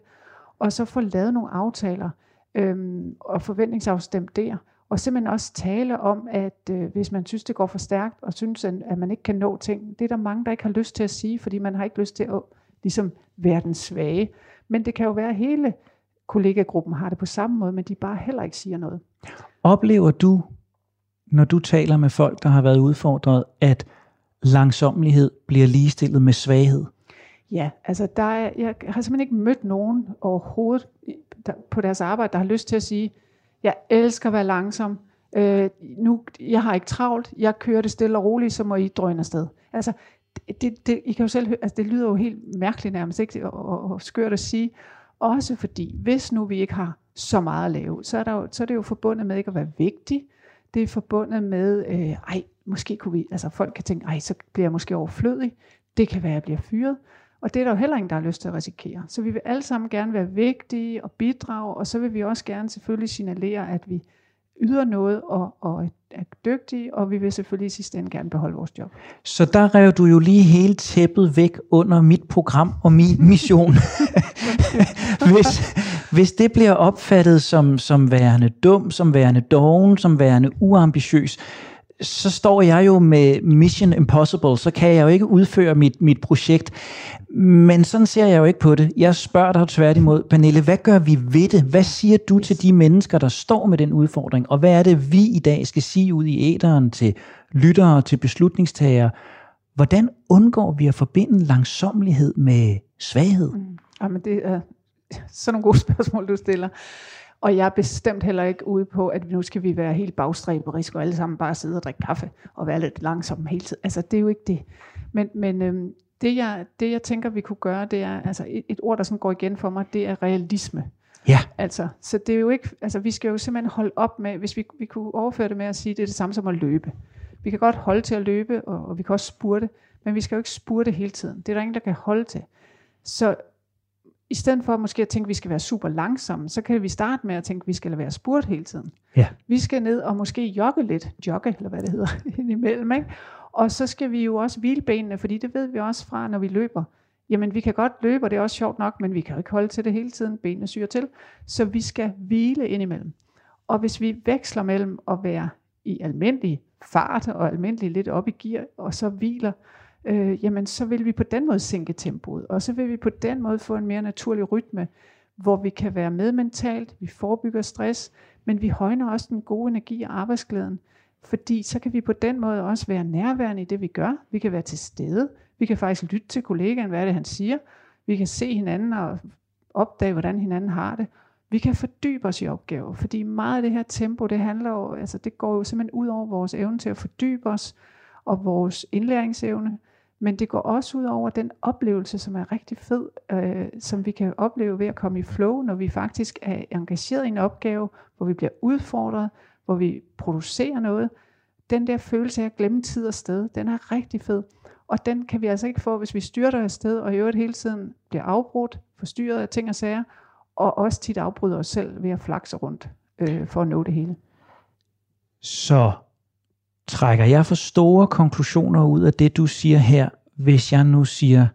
[0.60, 2.10] og så få lavet nogle aftaler
[2.56, 4.58] øhm, og forventningsafstemt der,
[4.90, 8.34] og simpelthen også tale om, at øh, hvis man synes, det går for stærkt, og
[8.34, 10.96] synes, at man ikke kan nå ting, det er der mange, der ikke har lyst
[10.96, 12.42] til at sige, fordi man har ikke lyst til at
[12.84, 14.30] ligesom være den svage.
[14.68, 15.74] Men det kan jo være, at hele
[16.28, 19.00] kollegagruppen har det på samme måde, men de bare heller ikke siger noget.
[19.64, 20.44] Oplever du,
[21.26, 23.86] når du taler med folk, der har været udfordret, at
[24.44, 26.86] langsomlighed bliver ligestillet med svaghed?
[27.52, 30.88] Ja, altså der er, jeg har simpelthen ikke mødt nogen overhovedet
[31.46, 33.12] der, på deres arbejde, der har lyst til at sige,
[33.64, 35.00] jeg elsker at være langsom,
[35.38, 38.88] øh, nu, jeg har ikke travlt, jeg kører det stille og roligt, så må I
[38.88, 39.48] drøne afsted.
[39.74, 39.94] Altså,
[40.62, 43.50] det, det, I kan jo selv høre, altså det lyder jo helt mærkeligt nærmest, ikke?
[43.50, 44.72] Og, og, og skørt at sige.
[45.20, 48.48] Også fordi, hvis nu vi ikke har så meget at lave, så er, der jo,
[48.52, 50.26] så er det jo forbundet med ikke at være vigtig.
[50.74, 54.34] Det er forbundet med, øh, ej, måske kunne vi, altså folk kan tænke, ej, så
[54.54, 55.54] bliver jeg måske overflødig.
[55.98, 56.98] Det kan være, at jeg bliver fyret.
[57.42, 59.04] Og det er der jo heller ingen, der har lyst til at risikere.
[59.08, 62.46] Så vi vil alle sammen gerne være vigtige og bidrage, og så vil vi også
[62.46, 64.04] gerne selvfølgelig signalere, at vi
[64.62, 68.56] yder noget og, og er dygtige, og vi vil selvfølgelig i sidste ende gerne beholde
[68.56, 68.92] vores job.
[69.24, 73.74] Så der rev du jo lige hele tæppet væk under mit program og min mission.
[75.32, 75.76] hvis,
[76.12, 81.38] hvis det bliver opfattet som, som værende dum, som værende doven, som værende uambitiøs,
[82.02, 86.22] så står jeg jo med Mission Impossible, så kan jeg jo ikke udføre mit, mit
[86.22, 86.72] projekt.
[87.36, 88.92] Men sådan ser jeg jo ikke på det.
[88.98, 91.62] Jeg spørger dig tværtimod, Pernille, hvad gør vi ved det?
[91.62, 94.52] Hvad siger du til de mennesker, der står med den udfordring?
[94.52, 97.16] Og hvad er det, vi i dag skal sige ud i æderen til
[97.52, 99.10] lyttere, til beslutningstagere?
[99.76, 103.52] Hvordan undgår vi at forbinde langsomlighed med svaghed?
[103.52, 103.78] Mm.
[104.02, 104.60] Jamen, det er
[105.32, 106.70] sådan nogle gode spørgsmål, du stiller.
[107.46, 110.98] Og jeg er bestemt heller ikke ude på, at nu skal vi være helt bagstræberiske
[110.98, 113.82] og alle sammen bare sidde og drikke kaffe og være lidt langsomme hele tiden.
[113.84, 114.64] Altså, det er jo ikke det.
[115.12, 118.66] Men, men øhm, det, jeg, det, jeg tænker, vi kunne gøre, det er, altså et,
[118.70, 120.92] et ord, der sådan går igen for mig, det er realisme.
[121.28, 121.40] Ja.
[121.58, 124.58] Altså, så det er jo ikke, altså vi skal jo simpelthen holde op med, hvis
[124.58, 126.92] vi, vi kunne overføre det med at sige, det er det samme som at løbe.
[127.44, 129.70] Vi kan godt holde til at løbe, og, og vi kan også spurte,
[130.04, 131.38] men vi skal jo ikke spurte hele tiden.
[131.38, 132.42] Det er der ingen, der kan holde til.
[133.04, 133.36] Så
[134.30, 136.90] i stedet for måske at tænke, at vi skal være super langsomme, så kan vi
[136.90, 138.92] starte med at tænke, at vi skal være spurt hele tiden.
[139.16, 139.28] Ja.
[139.48, 142.08] Vi skal ned og måske jogge lidt, jogge, eller hvad det hedder,
[142.40, 142.92] indimellem.
[142.92, 143.08] Ikke?
[143.52, 146.40] Og så skal vi jo også hvile benene, fordi det ved vi også fra, når
[146.40, 146.84] vi løber.
[147.30, 149.38] Jamen, vi kan godt løbe, og det er også sjovt nok, men vi kan jo
[149.38, 150.38] ikke holde til det hele tiden.
[150.38, 151.08] Benene syrer til.
[151.46, 153.14] Så vi skal hvile indimellem.
[153.68, 155.50] Og hvis vi veksler mellem at være
[155.86, 159.52] i almindelig fart og almindelig lidt op i gear, og så hviler,
[160.06, 163.10] øh, jamen så vil vi på den måde sænke tempoet, og så vil vi på
[163.10, 164.88] den måde få en mere naturlig rytme,
[165.36, 168.12] hvor vi kan være med mentalt, vi forebygger stress,
[168.46, 170.80] men vi højner også den gode energi og arbejdsglæden,
[171.24, 174.18] fordi så kan vi på den måde også være nærværende i det, vi gør.
[174.32, 175.30] Vi kan være til stede.
[175.60, 177.58] Vi kan faktisk lytte til kollegaen, hvad er det, han siger.
[178.06, 179.20] Vi kan se hinanden og
[179.74, 181.08] opdage, hvordan hinanden har det.
[181.50, 184.94] Vi kan fordybe os i opgaver, fordi meget af det her tempo, det handler jo,
[184.94, 187.76] altså det går jo simpelthen ud over vores evne til at fordybe os,
[188.26, 189.78] og vores indlæringsevne,
[190.20, 194.12] men det går også ud over den oplevelse, som er rigtig fed, øh, som vi
[194.12, 197.90] kan opleve ved at komme i flow, når vi faktisk er engageret i en opgave,
[198.18, 199.30] hvor vi bliver udfordret,
[199.66, 201.10] hvor vi producerer noget.
[201.70, 204.44] Den der følelse af at glemme tid og sted, den er rigtig fed.
[204.88, 207.54] Og den kan vi altså ikke få, hvis vi styrter afsted, og i øvrigt hele
[207.54, 210.04] tiden bliver afbrudt, forstyrret af ting og sager,
[210.56, 213.94] og også tit afbryder os selv ved at flakse rundt øh, for at nå det
[213.94, 214.16] hele.
[215.40, 215.92] Så
[216.88, 221.48] trækker jeg for store konklusioner ud af det, du siger her, hvis jeg nu siger,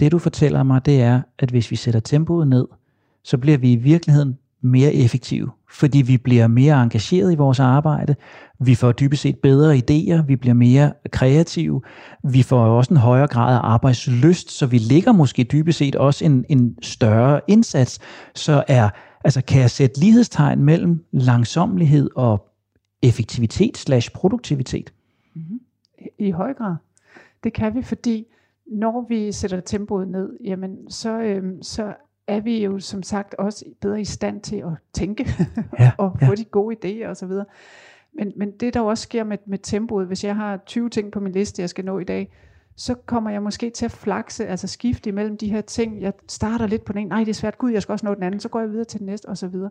[0.00, 2.66] det du fortæller mig, det er, at hvis vi sætter tempoet ned,
[3.24, 8.14] så bliver vi i virkeligheden mere effektive, fordi vi bliver mere engageret i vores arbejde,
[8.60, 11.82] vi får dybest set bedre idéer, vi bliver mere kreative,
[12.24, 16.24] vi får også en højere grad af arbejdslyst, så vi ligger måske dybest set også
[16.24, 17.98] en, en større indsats,
[18.34, 18.88] så er,
[19.24, 22.53] altså kan jeg sætte lighedstegn mellem langsomlighed og
[23.04, 24.92] effektivitet slash produktivitet?
[25.34, 25.60] Mm-hmm.
[26.18, 26.76] I høj grad.
[27.44, 28.26] Det kan vi, fordi
[28.66, 31.94] når vi sætter tempoet ned, jamen så, øhm, så
[32.26, 35.26] er vi jo som sagt også bedre i stand til at tænke
[35.78, 36.34] ja, og få ja.
[36.34, 37.30] de gode idéer osv.
[38.12, 41.20] Men, men det der også sker med, med tempoet, hvis jeg har 20 ting på
[41.20, 42.32] min liste, jeg skal nå i dag,
[42.76, 46.00] så kommer jeg måske til at flakse, altså skifte imellem de her ting.
[46.00, 48.14] Jeg starter lidt på den ene, nej det er svært, gud jeg skal også nå
[48.14, 49.54] den anden, så går jeg videre til den næste osv.
[49.54, 49.70] Og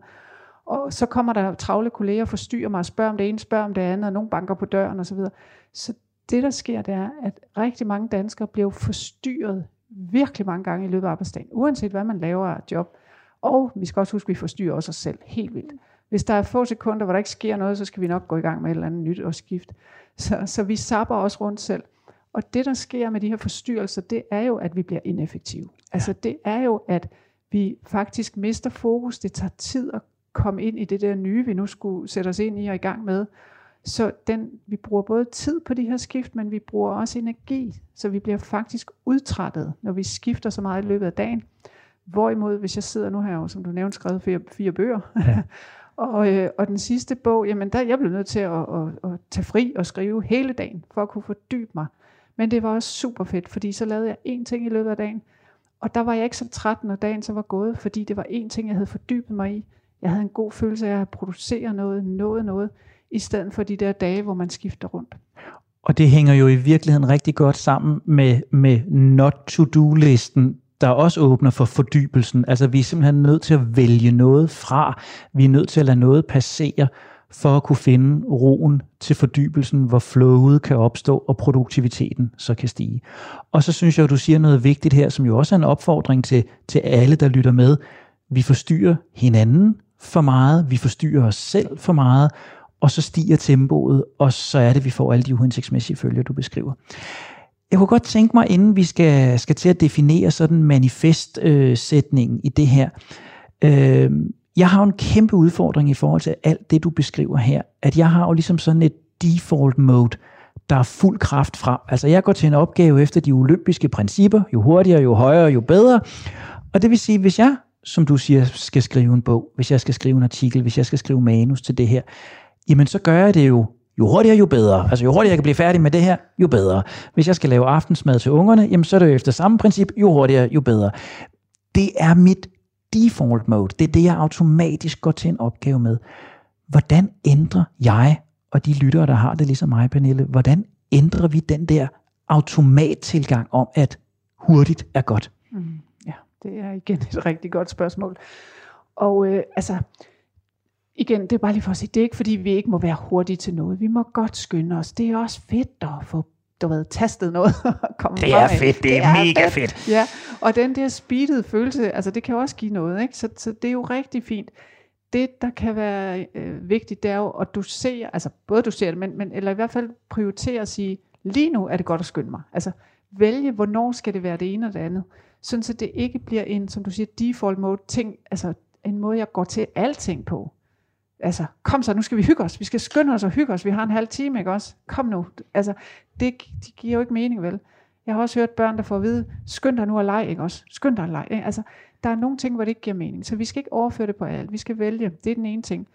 [0.89, 3.73] så kommer der travle kolleger og forstyrrer mig og spørger om det ene, spørger om
[3.73, 5.17] det andet, og nogen banker på døren osv.
[5.17, 5.29] Så,
[5.73, 5.93] så
[6.29, 10.89] det der sker, det er, at rigtig mange danskere bliver forstyrret virkelig mange gange i
[10.89, 12.97] løbet af arbejdsdagen, uanset hvad man laver af job.
[13.41, 15.73] Og vi skal også huske, at vi forstyrrer også os selv helt vildt.
[16.09, 18.37] Hvis der er få sekunder, hvor der ikke sker noget, så skal vi nok gå
[18.37, 19.73] i gang med et eller andet nyt og skift.
[20.17, 21.83] Så, så vi sapper også rundt selv.
[22.33, 25.69] Og det, der sker med de her forstyrrelser, det er jo, at vi bliver ineffektive.
[25.91, 27.09] Altså det er jo, at
[27.51, 29.19] vi faktisk mister fokus.
[29.19, 30.01] Det tager tid at
[30.33, 32.77] komme ind i det der nye, vi nu skulle sætte os ind i og i
[32.77, 33.25] gang med.
[33.85, 37.81] Så den, vi bruger både tid på de her skift, men vi bruger også energi,
[37.95, 41.43] så vi bliver faktisk udtrættet, når vi skifter så meget i løbet af dagen.
[42.05, 45.43] Hvorimod, hvis jeg sidder nu her, som du nævnte, skrevet fire, fire bøger, ja.
[45.95, 49.19] og, øh, og den sidste bog, jamen der jeg blev nødt til at, at, at
[49.31, 51.85] tage fri og skrive hele dagen, for at kunne fordybe mig.
[52.35, 54.97] Men det var også super fedt, fordi så lavede jeg én ting i løbet af
[54.97, 55.21] dagen,
[55.79, 58.25] og der var jeg ikke så træt, når dagen så var gået, fordi det var
[58.29, 59.65] én ting, jeg havde fordybet mig i.
[60.03, 62.69] Jeg havde en god følelse af at producere noget, noget, noget,
[63.11, 65.15] i stedet for de der dage, hvor man skifter rundt.
[65.83, 71.49] Og det hænger jo i virkeligheden rigtig godt sammen med, med not-to-do-listen, der også åbner
[71.49, 72.45] for fordybelsen.
[72.47, 75.01] Altså vi er simpelthen nødt til at vælge noget fra.
[75.33, 76.87] Vi er nødt til at lade noget passere,
[77.31, 82.69] for at kunne finde roen til fordybelsen, hvor flowet kan opstå, og produktiviteten så kan
[82.69, 83.01] stige.
[83.51, 85.63] Og så synes jeg, at du siger noget vigtigt her, som jo også er en
[85.63, 87.77] opfordring til, til alle, der lytter med.
[88.29, 92.31] Vi forstyrrer hinanden for meget, vi forstyrrer os selv for meget,
[92.81, 96.33] og så stiger tempoet, og så er det, vi får alle de uhensigtsmæssige følger, du
[96.33, 96.73] beskriver.
[97.71, 102.41] Jeg kunne godt tænke mig, inden vi skal, skal til at definere sådan manifestsætningen øh,
[102.43, 102.89] i det her,
[103.63, 104.11] øh,
[104.57, 108.09] jeg har en kæmpe udfordring i forhold til alt det, du beskriver her, at jeg
[108.09, 110.17] har jo ligesom sådan et default mode,
[110.69, 111.77] der er fuld kraft frem.
[111.89, 115.61] Altså jeg går til en opgave efter de olympiske principper, jo hurtigere, jo højere, jo
[115.61, 115.99] bedre.
[116.73, 119.81] Og det vil sige, hvis jeg, som du siger, skal skrive en bog, hvis jeg
[119.81, 122.01] skal skrive en artikel, hvis jeg skal skrive manus til det her,
[122.69, 123.65] jamen så gør jeg det jo
[123.97, 124.89] jo hurtigere, jo bedre.
[124.89, 126.83] Altså jo hurtigere jeg kan blive færdig med det her, jo bedre.
[127.13, 129.91] Hvis jeg skal lave aftensmad til ungerne, jamen så er det jo efter samme princip,
[129.97, 130.91] jo hurtigere, jo bedre.
[131.75, 132.47] Det er mit
[132.93, 133.75] default mode.
[133.79, 135.97] Det er det, jeg automatisk går til en opgave med.
[136.67, 138.19] Hvordan ændrer jeg,
[138.51, 141.87] og de lyttere, der har det ligesom mig, Pernille, hvordan ændrer vi den der
[142.29, 143.97] automattilgang om, at
[144.39, 145.31] hurtigt er godt?
[145.51, 145.63] Mm,
[146.43, 148.17] det er igen et rigtig godt spørgsmål.
[148.95, 149.77] Og øh, altså,
[150.95, 152.77] igen, det er bare lige for at sige, det er ikke fordi, vi ikke må
[152.77, 153.79] være hurtige til noget.
[153.79, 154.91] Vi må godt skynde os.
[154.91, 156.25] Det er også fedt at få
[156.61, 159.71] du ved, tastet noget og komme Det er fedt, det, det er, er mega fedt.
[159.71, 159.89] fedt.
[159.89, 160.05] Ja,
[160.41, 163.17] og den der speedede følelse, altså det kan også give noget, ikke?
[163.17, 164.51] Så, så det er jo rigtig fint.
[165.13, 168.71] Det, der kan være øh, vigtigt, det er jo at du ser, altså både du
[168.71, 171.85] ser det, men, men eller i hvert fald prioritere at sige, lige nu er det
[171.85, 172.41] godt at skynde mig.
[172.53, 172.71] Altså
[173.11, 175.03] vælge, hvornår skal det være det ene og det andet.
[175.43, 178.53] Sådan så det ikke bliver en, som du siger, default mode ting, altså
[178.85, 180.53] en måde, jeg går til alting på
[181.23, 183.65] altså, kom så, nu skal vi hygge os, vi skal skynde os og hygge os,
[183.65, 184.75] vi har en halv time, ikke også?
[184.87, 185.25] Kom nu.
[185.53, 185.73] Altså,
[186.19, 186.33] det,
[186.65, 187.59] det giver jo ikke mening, vel?
[188.05, 190.41] Jeg har også hørt børn, der får at vide, skynd dig nu at lege, ikke
[190.41, 190.63] også?
[190.69, 191.27] Skynd dig at lege.
[191.31, 191.45] Ikke?
[191.45, 191.61] Altså,
[192.03, 194.15] der er nogle ting, hvor det ikke giver mening, så vi skal ikke overføre det
[194.15, 194.51] på alt.
[194.51, 195.11] Vi skal vælge.
[195.23, 195.87] Det er den ene ting.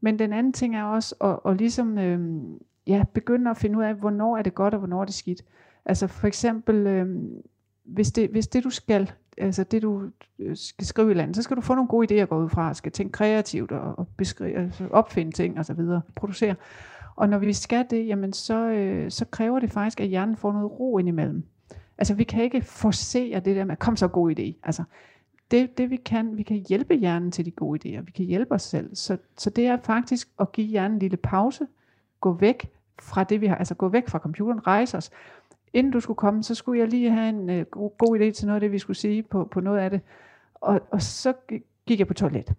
[0.00, 2.40] Men den anden ting er også at, at ligesom, øh,
[2.86, 5.42] ja, begynde at finde ud af, hvornår er det godt, og hvornår er det skidt.
[5.84, 7.22] Altså for eksempel, øh,
[7.86, 10.02] hvis, det, hvis det du skal, altså det du
[10.38, 12.48] øh, skal skrive i landet, så skal du få nogle gode idéer at gå ud
[12.48, 16.54] fra, skal tænke kreativt og, og beskrive, altså opfinde ting og så videre, producere.
[17.16, 20.52] Og når vi skal det, jamen så, øh, så kræver det faktisk, at hjernen får
[20.52, 21.44] noget ro indimellem.
[21.98, 24.60] Altså vi kan ikke forsere det der med, kom så god idé.
[24.62, 24.84] Altså
[25.50, 28.54] det, det vi kan, vi kan hjælpe hjernen til de gode idéer, vi kan hjælpe
[28.54, 28.96] os selv.
[28.96, 31.66] Så, så det er faktisk at give hjernen en lille pause,
[32.20, 32.70] gå væk
[33.02, 35.10] fra det vi har, altså gå væk fra computeren, rejse os,
[35.72, 38.46] inden du skulle komme, så skulle jeg lige have en uh, god, god idé til
[38.46, 40.00] noget af det, vi skulle sige på, på noget af det.
[40.54, 41.32] Og, og så
[41.86, 42.52] gik jeg på toilet.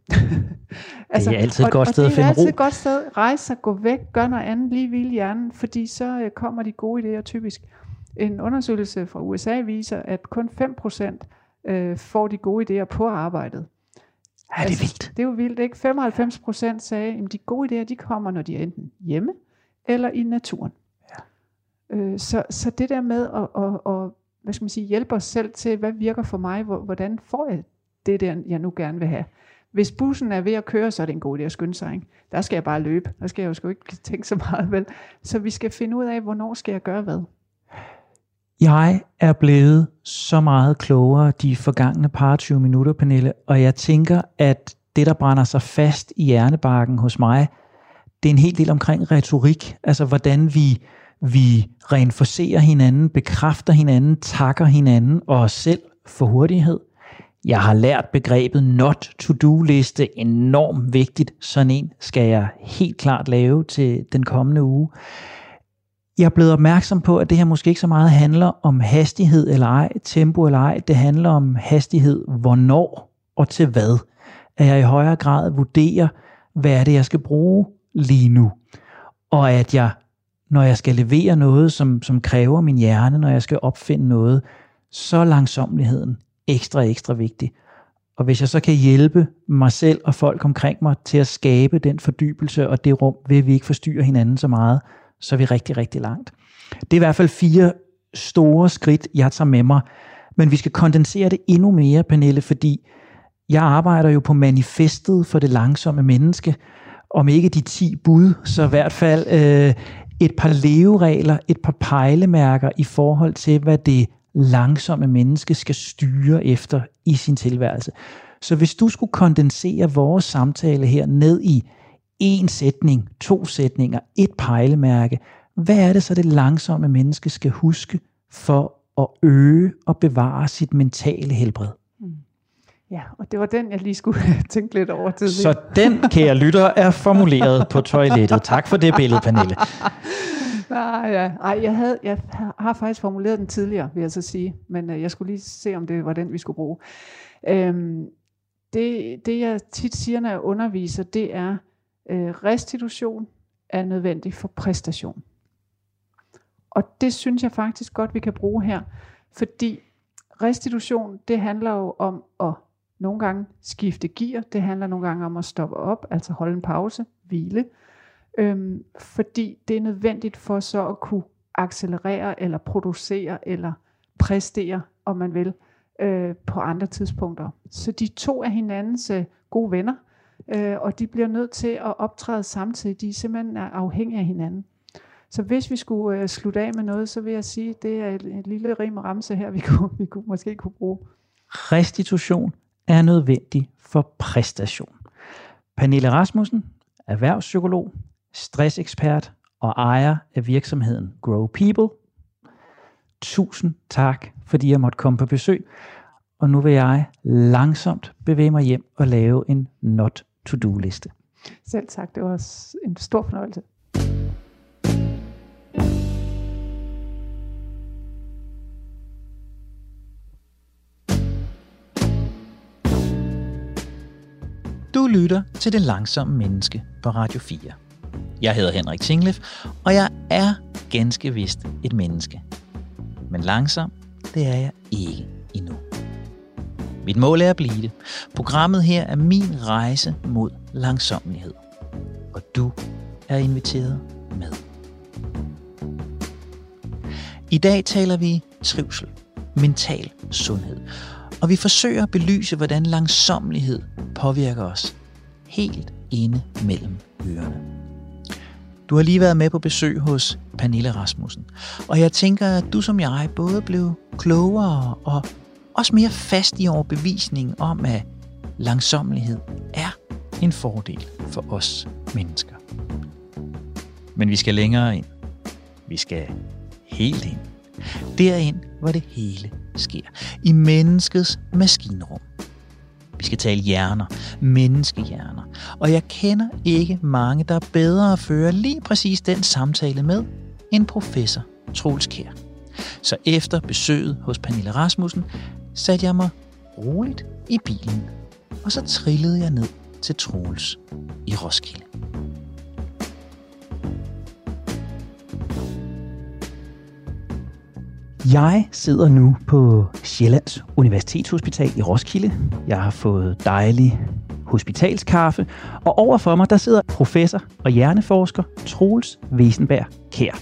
[1.09, 2.31] altså, det er altid et godt sted at finde ro.
[2.31, 3.17] det er altid et godt sted.
[3.17, 6.71] Rejse sig, gå væk, gør noget andet, lige hvile hjernen, fordi så uh, kommer de
[6.71, 7.61] gode idéer typisk.
[8.15, 13.07] En undersøgelse fra USA viser, at kun 5% uh, øh, får de gode idéer på
[13.07, 13.65] arbejdet.
[14.57, 15.11] Ja, det er altså, vildt.
[15.17, 15.77] Det er jo vildt, ikke?
[16.75, 19.33] 95% sagde, at de gode idéer, de kommer, når de er enten hjemme
[19.87, 20.71] eller i naturen.
[21.89, 24.11] Øh, så, så det der med at, at, at
[24.43, 27.63] hvad skal man sige, hjælpe os selv til, hvad virker for mig, hvordan får jeg
[28.05, 29.25] det der, jeg nu gerne vil have.
[29.71, 31.93] Hvis bussen er ved at køre, så er det en god idé at skynde sig.
[31.93, 32.07] Ikke?
[32.31, 33.13] Der skal jeg bare løbe.
[33.19, 34.71] Der skal jeg jo sgu ikke tænke så meget.
[34.71, 34.85] Vel?
[35.23, 37.21] Så vi skal finde ud af, hvornår skal jeg gøre hvad.
[38.61, 44.21] Jeg er blevet så meget klogere de forgangne par 20 minutter, Pernille, og jeg tænker,
[44.37, 47.47] at det, der brænder sig fast i hjernebarken hos mig,
[48.23, 49.77] det er en hel del omkring retorik.
[49.83, 50.83] Altså, hvordan vi
[51.21, 56.79] vi reinforcerer hinanden, bekræfter hinanden, takker hinanden og os selv for hurtighed.
[57.45, 61.31] Jeg har lært begrebet not to do liste enormt vigtigt.
[61.41, 64.89] Sådan en skal jeg helt klart lave til den kommende uge.
[66.17, 69.49] Jeg er blevet opmærksom på, at det her måske ikke så meget handler om hastighed
[69.49, 70.81] eller ej, tempo eller ej.
[70.87, 73.99] Det handler om hastighed, hvornår og til hvad.
[74.57, 76.07] At jeg i højere grad vurderer,
[76.55, 78.51] hvad er det, jeg skal bruge lige nu.
[79.31, 79.91] Og at jeg
[80.49, 84.41] når jeg skal levere noget, som, som kræver min hjerne, når jeg skal opfinde noget,
[84.91, 87.51] så er langsomligheden ekstra, ekstra vigtig.
[88.17, 91.79] Og hvis jeg så kan hjælpe mig selv og folk omkring mig til at skabe
[91.79, 94.81] den fordybelse og det rum, ved vi ikke forstyrre hinanden så meget,
[95.21, 96.31] så er vi rigtig, rigtig langt.
[96.81, 97.73] Det er i hvert fald fire
[98.13, 99.81] store skridt, jeg tager med mig.
[100.37, 102.87] Men vi skal kondensere det endnu mere, Pernille, fordi
[103.49, 106.55] jeg arbejder jo på manifestet for det langsomme menneske,
[107.09, 109.73] om ikke de 10 bud, så i hvert fald øh,
[110.19, 116.45] et par leveregler, et par pejlemærker i forhold til, hvad det langsomme menneske skal styre
[116.45, 117.91] efter i sin tilværelse.
[118.41, 121.63] Så hvis du skulle kondensere vores samtale her ned i
[122.19, 125.19] en sætning, to sætninger, et pejlemærke,
[125.55, 127.99] hvad er det så det langsomme menneske skal huske
[128.31, 131.67] for at øge og bevare sit mentale helbred?
[132.91, 134.19] Ja, og det var den, jeg lige skulle
[134.49, 135.33] tænke lidt over til.
[135.35, 138.43] Så den, kære lytter, er formuleret på toilettet.
[138.43, 139.55] Tak for det billede, Pernille.
[140.69, 141.31] Nej, ja.
[141.41, 142.21] Ej, jeg, havde, jeg
[142.59, 144.55] har faktisk formuleret den tidligere, vil jeg så sige.
[144.67, 146.77] Men uh, jeg skulle lige se, om det var den, vi skulle bruge.
[147.47, 148.05] Øhm,
[148.73, 151.57] det, det, jeg tit siger, når jeg underviser, det er,
[152.09, 153.27] uh, restitution
[153.69, 155.23] er nødvendig for præstation.
[156.69, 158.81] Og det synes jeg faktisk godt, vi kan bruge her.
[159.31, 159.79] Fordi
[160.41, 162.53] restitution, det handler jo om at
[162.99, 166.61] nogle gange skifte gear, det handler nogle gange om at stoppe op, altså holde en
[166.61, 167.65] pause, hvile,
[168.37, 171.23] øhm, fordi det er nødvendigt for så at kunne
[171.55, 173.71] accelerere eller producere eller
[174.19, 175.53] præstere, om man vil,
[175.99, 177.49] øh, på andre tidspunkter.
[177.71, 179.95] Så de to er hinandens øh, gode venner,
[180.55, 183.01] øh, og de bliver nødt til at optræde samtidig.
[183.01, 184.65] De er simpelthen øh, afhængige af hinanden.
[185.29, 188.01] Så hvis vi skulle øh, slutte af med noget, så vil jeg sige, at det
[188.01, 190.97] er et, et lille rim og ramse her, vi kunne, vi kunne måske kunne bruge.
[191.49, 192.53] Restitution
[192.87, 194.95] er nødvendig for præstation.
[195.77, 196.65] Pernille Rasmussen,
[197.07, 197.93] erhvervspsykolog,
[198.33, 201.97] stressekspert og ejer af virksomheden Grow People.
[203.21, 205.67] Tusind tak, fordi jeg måtte komme på besøg.
[206.39, 211.09] Og nu vil jeg langsomt bevæge mig hjem og lave en not-to-do-liste.
[211.65, 212.33] Selv tak, det var
[212.85, 213.61] en stor fornøjelse.
[224.93, 227.59] Du lytter til Det Langsomme Menneske på Radio 4.
[228.41, 230.53] Jeg hedder Henrik Tinglef, og jeg er
[230.89, 232.41] ganske vist et menneske.
[233.29, 233.91] Men langsom,
[234.33, 235.75] det er jeg ikke endnu.
[237.05, 237.91] Mit mål er at blive det.
[238.35, 241.53] Programmet her er min rejse mod langsommelighed.
[242.33, 242.71] Og du
[243.29, 243.99] er inviteret
[244.39, 244.51] med.
[247.51, 249.07] I dag taler vi trivsel,
[249.55, 250.77] mental sundhed,
[251.41, 253.81] og vi forsøger at belyse, hvordan langsommelighed
[254.15, 254.95] påvirker os
[255.47, 256.97] helt inde mellem
[257.27, 257.61] ørerne.
[258.89, 261.45] Du har lige været med på besøg hos Pernille Rasmussen,
[261.87, 265.25] og jeg tænker, at du som jeg både blev klogere og
[265.73, 268.03] også mere fast i overbevisningen om, at
[268.57, 269.37] langsommelighed
[269.73, 269.95] er
[270.41, 272.55] en fordel for os mennesker.
[274.15, 275.05] Men vi skal længere ind.
[275.87, 276.27] Vi skal
[276.85, 277.37] helt ind.
[278.17, 280.01] Derind, hvor det hele sker.
[280.43, 282.19] I menneskets maskinrum.
[283.17, 284.05] Vi skal tale hjerner,
[284.41, 285.43] menneskehjerner.
[285.79, 290.23] Og jeg kender ikke mange, der er bedre at føre lige præcis den samtale med,
[290.71, 291.41] end professor
[291.73, 292.31] Troels Kjær.
[293.01, 295.25] Så efter besøget hos Pernille Rasmussen,
[295.73, 296.29] satte jeg mig
[296.77, 298.03] roligt i bilen,
[298.65, 299.67] og så trillede jeg ned
[300.01, 300.77] til Troels
[301.27, 301.85] i Roskilde.
[308.25, 312.31] Jeg sidder nu på Sjællands Universitetshospital i Roskilde.
[312.67, 313.99] Jeg har fået dejlig
[314.45, 315.45] hospitalskaffe,
[315.85, 320.39] og overfor mig der sidder professor og hjerneforsker Troels Wesenberg Kær.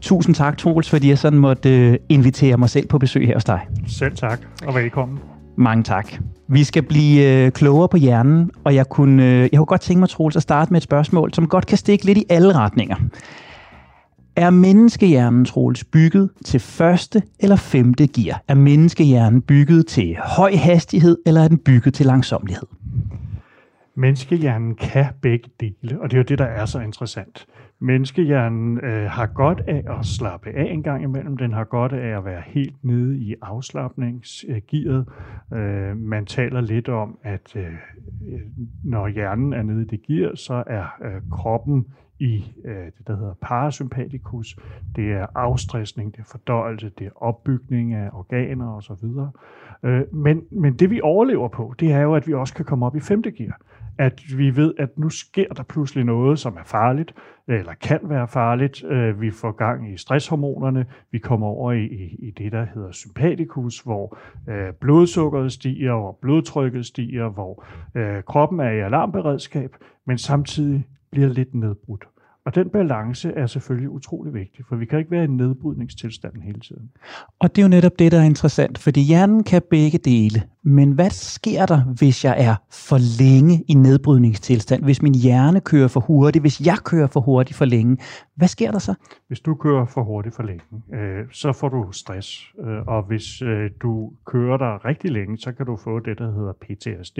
[0.00, 3.44] Tusind tak, Troels, fordi jeg sådan måtte øh, invitere mig selv på besøg her hos
[3.44, 3.60] dig.
[3.86, 5.18] Selv tak, og velkommen.
[5.56, 6.12] Mange tak.
[6.48, 10.00] Vi skal blive øh, klogere på hjernen, og jeg kunne, øh, jeg kunne godt tænke
[10.00, 12.96] mig, Troels, at starte med et spørgsmål, som godt kan stikke lidt i alle retninger.
[14.36, 18.42] Er menneskehjernen, Troels, bygget til første eller femte gear?
[18.48, 22.66] Er menneskehjernen bygget til høj hastighed, eller er den bygget til langsomlighed?
[23.96, 27.46] Menneskehjernen kan begge dele, og det er jo det, der er så interessant.
[27.80, 31.36] Menneskehjernen øh, har godt af at slappe af en gang imellem.
[31.36, 35.06] Den har godt af at være helt nede i afslappningsgearet.
[35.54, 37.72] Øh, man taler lidt om, at øh,
[38.84, 41.86] når hjernen er nede i det gear, så er øh, kroppen
[42.18, 44.56] i øh, det, der hedder parasympatikus.
[44.96, 49.08] Det er afstressning, det er fordøjelse, det er opbygning af organer osv.
[49.82, 52.86] Øh, men, men det vi overlever på, det er jo, at vi også kan komme
[52.86, 53.60] op i femte gear
[53.98, 57.14] at vi ved, at nu sker der pludselig noget, som er farligt,
[57.48, 58.84] eller kan være farligt.
[58.84, 62.92] Øh, vi får gang i stresshormonerne, vi kommer over i, i, i det, der hedder
[62.92, 70.18] sympatikus, hvor øh, blodsukkeret stiger, hvor blodtrykket stiger, hvor øh, kroppen er i alarmberedskab, men
[70.18, 72.04] samtidig bliver lidt nedbrudt.
[72.46, 76.60] Og den balance er selvfølgelig utrolig vigtig, for vi kan ikke være i nedbrydningstilstanden hele
[76.60, 76.90] tiden.
[77.38, 80.42] Og det er jo netop det, der er interessant, fordi hjernen kan begge dele.
[80.66, 84.84] Men hvad sker der, hvis jeg er for længe i nedbrydningstilstand?
[84.84, 86.42] Hvis min hjerne kører for hurtigt?
[86.42, 87.96] Hvis jeg kører for hurtigt for længe?
[88.34, 88.94] Hvad sker der så?
[89.26, 90.62] Hvis du kører for hurtigt for længe,
[90.94, 92.52] øh, så får du stress.
[92.60, 96.32] Øh, og hvis øh, du kører der rigtig længe, så kan du få det, der
[96.32, 97.18] hedder PTSD,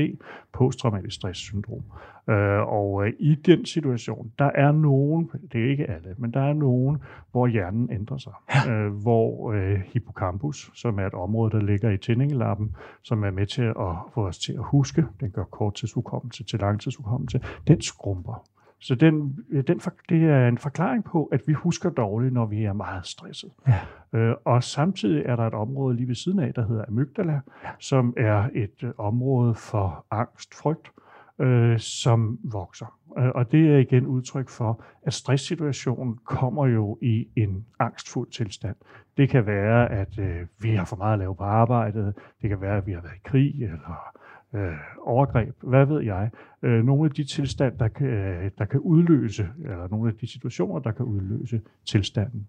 [0.52, 1.82] posttraumatisk stresssyndrom.
[2.30, 6.40] Øh, og øh, i den situation, der er nogen, det er ikke alle, men der
[6.40, 6.98] er nogen,
[7.30, 8.32] hvor hjernen ændrer sig.
[8.70, 13.46] Øh, hvor øh, hippocampus, som er et område, der ligger i tændingelappen, som er med
[13.46, 18.44] til at få os til at huske, den gør korttidshukommelse til langtidshukommelse, den skrumper.
[18.80, 22.72] Så den, den, det er en forklaring på, at vi husker dårligt, når vi er
[22.72, 23.50] meget stresset.
[23.68, 24.18] Ja.
[24.18, 27.68] Øh, og samtidig er der et område lige ved siden af, der hedder amygdala, ja.
[27.78, 30.90] som er et øh, område for angst, frygt,
[31.40, 32.98] øh, som vokser.
[33.18, 38.76] Øh, og det er igen udtryk for, at stresssituationen kommer jo i en angstfuld tilstand.
[39.16, 42.14] Det kan være, at øh, vi har for meget at lave på arbejdet.
[42.42, 44.18] Det kan være, at vi har været i krig eller
[44.54, 44.72] øh,
[45.02, 45.54] overgreb.
[45.62, 46.30] Hvad ved jeg?
[46.62, 50.26] Øh, nogle af de tilstand, der kan, øh, der kan udløse, eller nogle af de
[50.26, 52.48] situationer, der kan udløse tilstanden.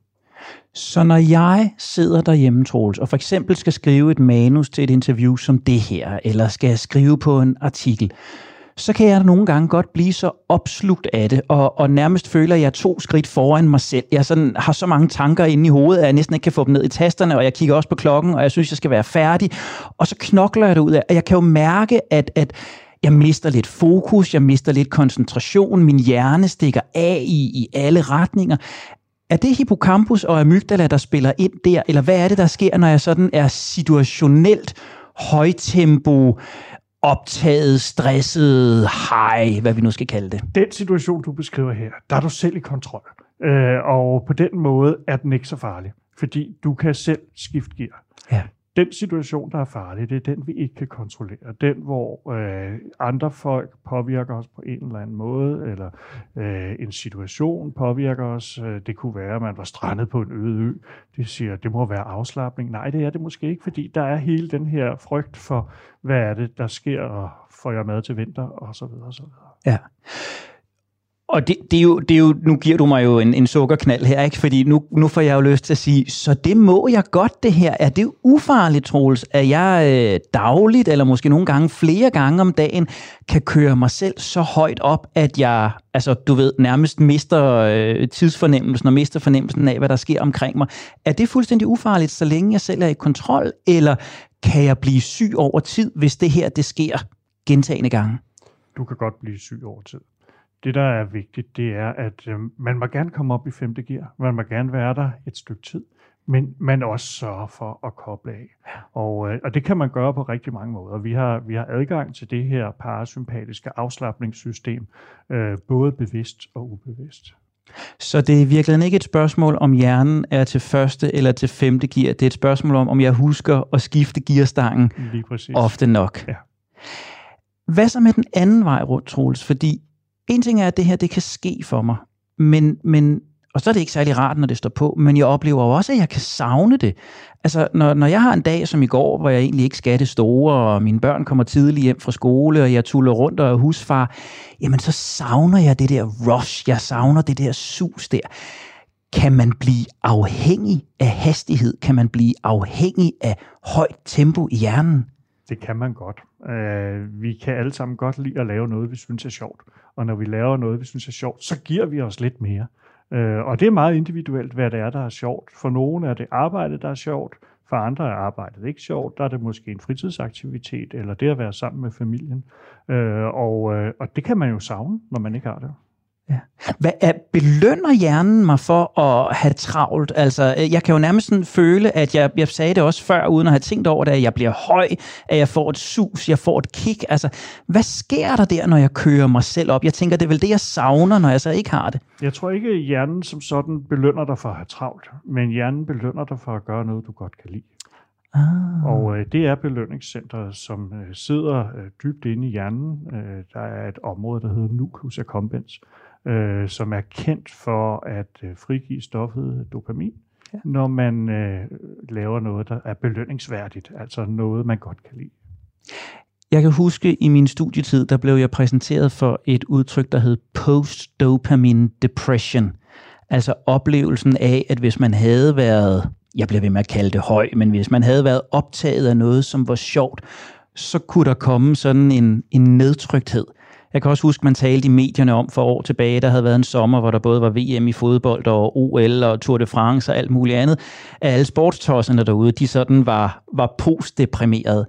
[0.73, 4.89] Så når jeg sidder derhjemme, Troels, og for eksempel skal skrive et manus til et
[4.89, 8.11] interview som det her, eller skal skrive på en artikel,
[8.77, 12.55] så kan jeg nogle gange godt blive så opslugt af det, og, og nærmest føler,
[12.55, 14.05] at jeg er to skridt foran mig selv.
[14.11, 16.63] Jeg sådan, har så mange tanker inde i hovedet, at jeg næsten ikke kan få
[16.63, 18.91] dem ned i tasterne, og jeg kigger også på klokken, og jeg synes, jeg skal
[18.91, 19.51] være færdig.
[19.97, 22.53] Og så knokler jeg det ud af, og jeg kan jo mærke, at, at
[23.03, 28.01] jeg mister lidt fokus, jeg mister lidt koncentration, min hjerne stikker af i, i alle
[28.01, 28.57] retninger.
[29.29, 32.77] Er det hippocampus og amygdala, der spiller ind der, eller hvad er det, der sker,
[32.77, 34.73] når jeg sådan er situationelt
[35.15, 36.39] højtempo,
[37.05, 40.41] optaget, stresset, high, hvad vi nu skal kalde det?
[40.55, 43.09] Den situation, du beskriver her, der er du selv i kontrol.
[43.43, 47.75] Øh, og på den måde er den ikke så farlig, fordi du kan selv skifte
[47.77, 48.03] gear.
[48.31, 48.41] Ja.
[48.75, 51.53] Den situation, der er farlig, det er den, vi ikke kan kontrollere.
[51.61, 55.89] Den, hvor øh, andre folk påvirker os på en eller anden måde, eller
[56.35, 58.59] øh, en situation påvirker os.
[58.63, 60.73] Øh, det kunne være, at man var strandet på en øde ø.
[61.17, 62.71] Det siger, det må være afslappning.
[62.71, 65.71] Nej, det er det måske ikke, fordi der er hele den her frygt for,
[66.01, 69.13] hvad er det, der sker, og får jeg mad til vinter, og så videre, og
[69.13, 69.49] så videre.
[69.65, 69.77] Ja.
[71.27, 73.47] Og det, det, er jo, det er jo, nu giver du mig jo en, en
[73.47, 74.37] sukkerknald her, ikke?
[74.37, 77.43] fordi nu, nu får jeg jo lyst til at sige, så det må jeg godt
[77.43, 77.75] det her.
[77.79, 82.53] Er det ufarligt, Troels, at jeg øh, dagligt, eller måske nogle gange flere gange om
[82.53, 82.87] dagen,
[83.27, 88.07] kan køre mig selv så højt op, at jeg, altså du ved, nærmest mister øh,
[88.09, 90.67] tidsfornemmelsen og mister fornemmelsen af, hvad der sker omkring mig.
[91.05, 93.95] Er det fuldstændig ufarligt, så længe jeg selv er i kontrol, eller
[94.43, 96.97] kan jeg blive syg over tid, hvis det her det sker
[97.47, 98.17] gentagende gange?
[98.77, 99.99] Du kan godt blive syg over tid
[100.63, 103.83] det, der er vigtigt, det er, at øh, man må gerne komme op i femte
[103.83, 104.13] gear.
[104.19, 105.83] Man må gerne være der et stykke tid.
[106.27, 108.47] Men man også sørger for at koble af.
[108.93, 110.97] Og, øh, og det kan man gøre på rigtig mange måder.
[110.97, 114.87] Vi har, vi har adgang til det her parasympatiske afslappningssystem,
[115.29, 117.33] øh, både bevidst og ubevidst.
[117.99, 121.87] Så det er virkelig ikke et spørgsmål, om hjernen er til første eller til femte
[121.87, 122.13] gear.
[122.13, 124.91] Det er et spørgsmål om, om jeg husker at skifte gearstangen
[125.55, 126.27] ofte nok.
[126.27, 126.35] Ja.
[127.67, 129.43] Hvad så med den anden vej rundt, Troels?
[129.43, 129.81] Fordi
[130.29, 131.95] en ting er, at det her det kan ske for mig,
[132.37, 133.21] men, men
[133.55, 135.91] og så er det ikke særlig rart, når det står på, men jeg oplever også,
[135.91, 136.95] at jeg kan savne det.
[137.43, 139.99] Altså, når, når jeg har en dag som i går, hvor jeg egentlig ikke skal
[139.99, 143.49] det store, og mine børn kommer tidligt hjem fra skole, og jeg tuller rundt og
[143.49, 144.15] er husfar,
[144.61, 148.19] jamen så savner jeg det der rush, jeg savner det der sus der.
[149.13, 151.77] Kan man blive afhængig af hastighed?
[151.81, 155.05] Kan man blive afhængig af højt tempo i hjernen?
[155.49, 156.21] Det kan man godt.
[156.49, 159.61] Øh, vi kan alle sammen godt lide at lave noget, vi synes er sjovt.
[159.95, 162.67] Og når vi laver noget, vi synes er sjovt, så giver vi os lidt mere.
[163.11, 165.51] Øh, og det er meget individuelt, hvad det er, der er sjovt.
[165.61, 167.35] For nogle er det arbejde, der er sjovt.
[167.69, 169.17] For andre er arbejdet ikke sjovt.
[169.17, 172.43] Der er det måske en fritidsaktivitet, eller det at være sammen med familien.
[172.87, 175.73] Øh, og, øh, og det kan man jo savne, når man ikke har det.
[176.29, 176.39] Ja.
[176.79, 180.11] Hvad er, belønner hjernen mig for at have travlt?
[180.15, 183.27] Altså, øh, jeg kan jo nærmest sådan føle, at jeg, jeg sagde det også før,
[183.27, 184.87] uden at have tænkt over det, at jeg bliver høj,
[185.29, 187.03] at jeg får et sus, jeg får et kick.
[187.09, 187.29] Altså,
[187.67, 189.83] hvad sker der der, når jeg kører mig selv op?
[189.83, 192.01] Jeg tænker, det er vel det, jeg savner, når jeg så ikke har det.
[192.21, 195.85] Jeg tror ikke, at hjernen som sådan belønner dig for at have travlt, men hjernen
[195.85, 197.63] belønner dig for at gøre noget, du godt kan lide.
[198.35, 198.85] Ah.
[198.85, 203.07] Og øh, det er belønningscenteret, som øh, sidder øh, dybt inde i hjernen.
[203.13, 205.81] Øh, der er et område, der hedder nucleus accumbens,
[206.27, 210.13] øh, som er kendt for at øh, frigive stoffet dopamin,
[210.53, 210.59] ja.
[210.63, 211.67] når man øh,
[212.09, 215.29] laver noget, der er belønningsværdigt, altså noget, man godt kan lide.
[216.51, 220.37] Jeg kan huske, i min studietid, der blev jeg præsenteret for et udtryk, der hed
[220.53, 222.71] post-dopamine depression.
[223.29, 227.21] Altså oplevelsen af, at hvis man havde været, jeg bliver ved med at kalde det
[227.21, 230.21] høj, men hvis man havde været optaget af noget, som var sjovt,
[230.75, 233.45] så kunne der komme sådan en, en nedtrykthed.
[233.95, 236.55] Jeg kan også huske, man talte i medierne om for år tilbage, der havde været
[236.55, 240.11] en sommer, hvor der både var VM i fodbold og OL og Tour de France
[240.11, 240.79] og alt muligt andet.
[241.21, 244.85] Alle sportstosserne derude, de sådan var, var postdeprimerede.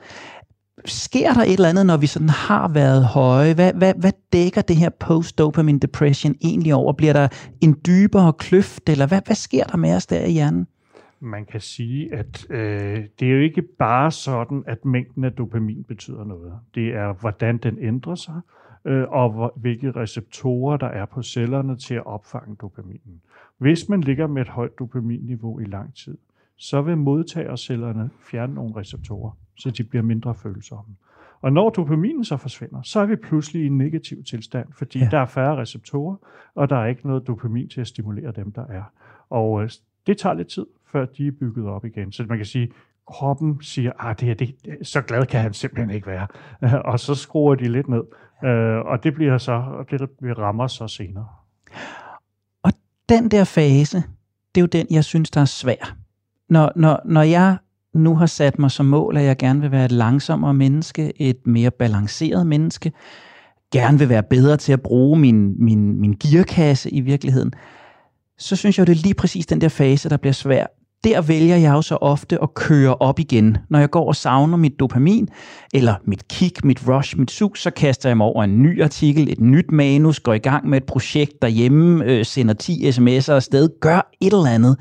[0.84, 3.54] Sker der et eller andet, når vi sådan har været høje?
[3.54, 6.92] Hvad, hvad, hvad dækker det her post-dopamine depression egentlig over?
[6.92, 7.28] Bliver der
[7.60, 10.66] en dybere kløft, eller hvad, hvad sker der med os der i hjernen?
[11.20, 15.84] Man kan sige, at øh, det er jo ikke bare sådan, at mængden af dopamin
[15.88, 16.52] betyder noget.
[16.74, 18.40] Det er, hvordan den ændrer sig,
[18.86, 23.22] øh, og hvilke receptorer der er på cellerne til at opfange dopaminen.
[23.58, 26.18] Hvis man ligger med et højt dopaminniveau i lang tid,
[26.56, 30.96] så vil modtagercellerne fjerne nogle receptorer, så de bliver mindre følsomme.
[31.40, 35.08] Og når dopaminen så forsvinder, så er vi pludselig i en negativ tilstand, fordi ja.
[35.10, 36.16] der er færre receptorer,
[36.54, 38.82] og der er ikke noget dopamin til at stimulere dem, der er.
[39.30, 39.70] Og øh,
[40.06, 42.12] det tager lidt tid, før de er bygget op igen.
[42.12, 42.72] Så man kan sige,
[43.06, 46.26] kroppen siger, at ah, det, det, så glad kan han simpelthen ikke være.
[46.92, 48.02] og så skruer de lidt ned.
[48.44, 51.26] Øh, og det bliver så, det vi rammer så senere.
[52.62, 52.72] Og
[53.08, 53.96] den der fase,
[54.54, 55.96] det er jo den, jeg synes, der er svær.
[56.48, 57.56] Når, når, når jeg
[57.94, 61.46] nu har sat mig som mål, at jeg gerne vil være et langsommere menneske, et
[61.46, 62.92] mere balanceret menneske,
[63.72, 67.52] gerne vil være bedre til at bruge min, min, min gearkasse i virkeligheden,
[68.38, 70.66] så synes jeg, det er lige præcis den der fase, der bliver svær.
[71.04, 73.56] Der vælger jeg jo så ofte at køre op igen.
[73.70, 75.28] Når jeg går og savner mit dopamin,
[75.74, 79.32] eller mit kick, mit rush, mit sug, så kaster jeg mig over en ny artikel,
[79.32, 83.68] et nyt manus, går i gang med et projekt derhjemme, øh, sender 10 sms'er afsted,
[83.80, 84.76] gør et eller andet.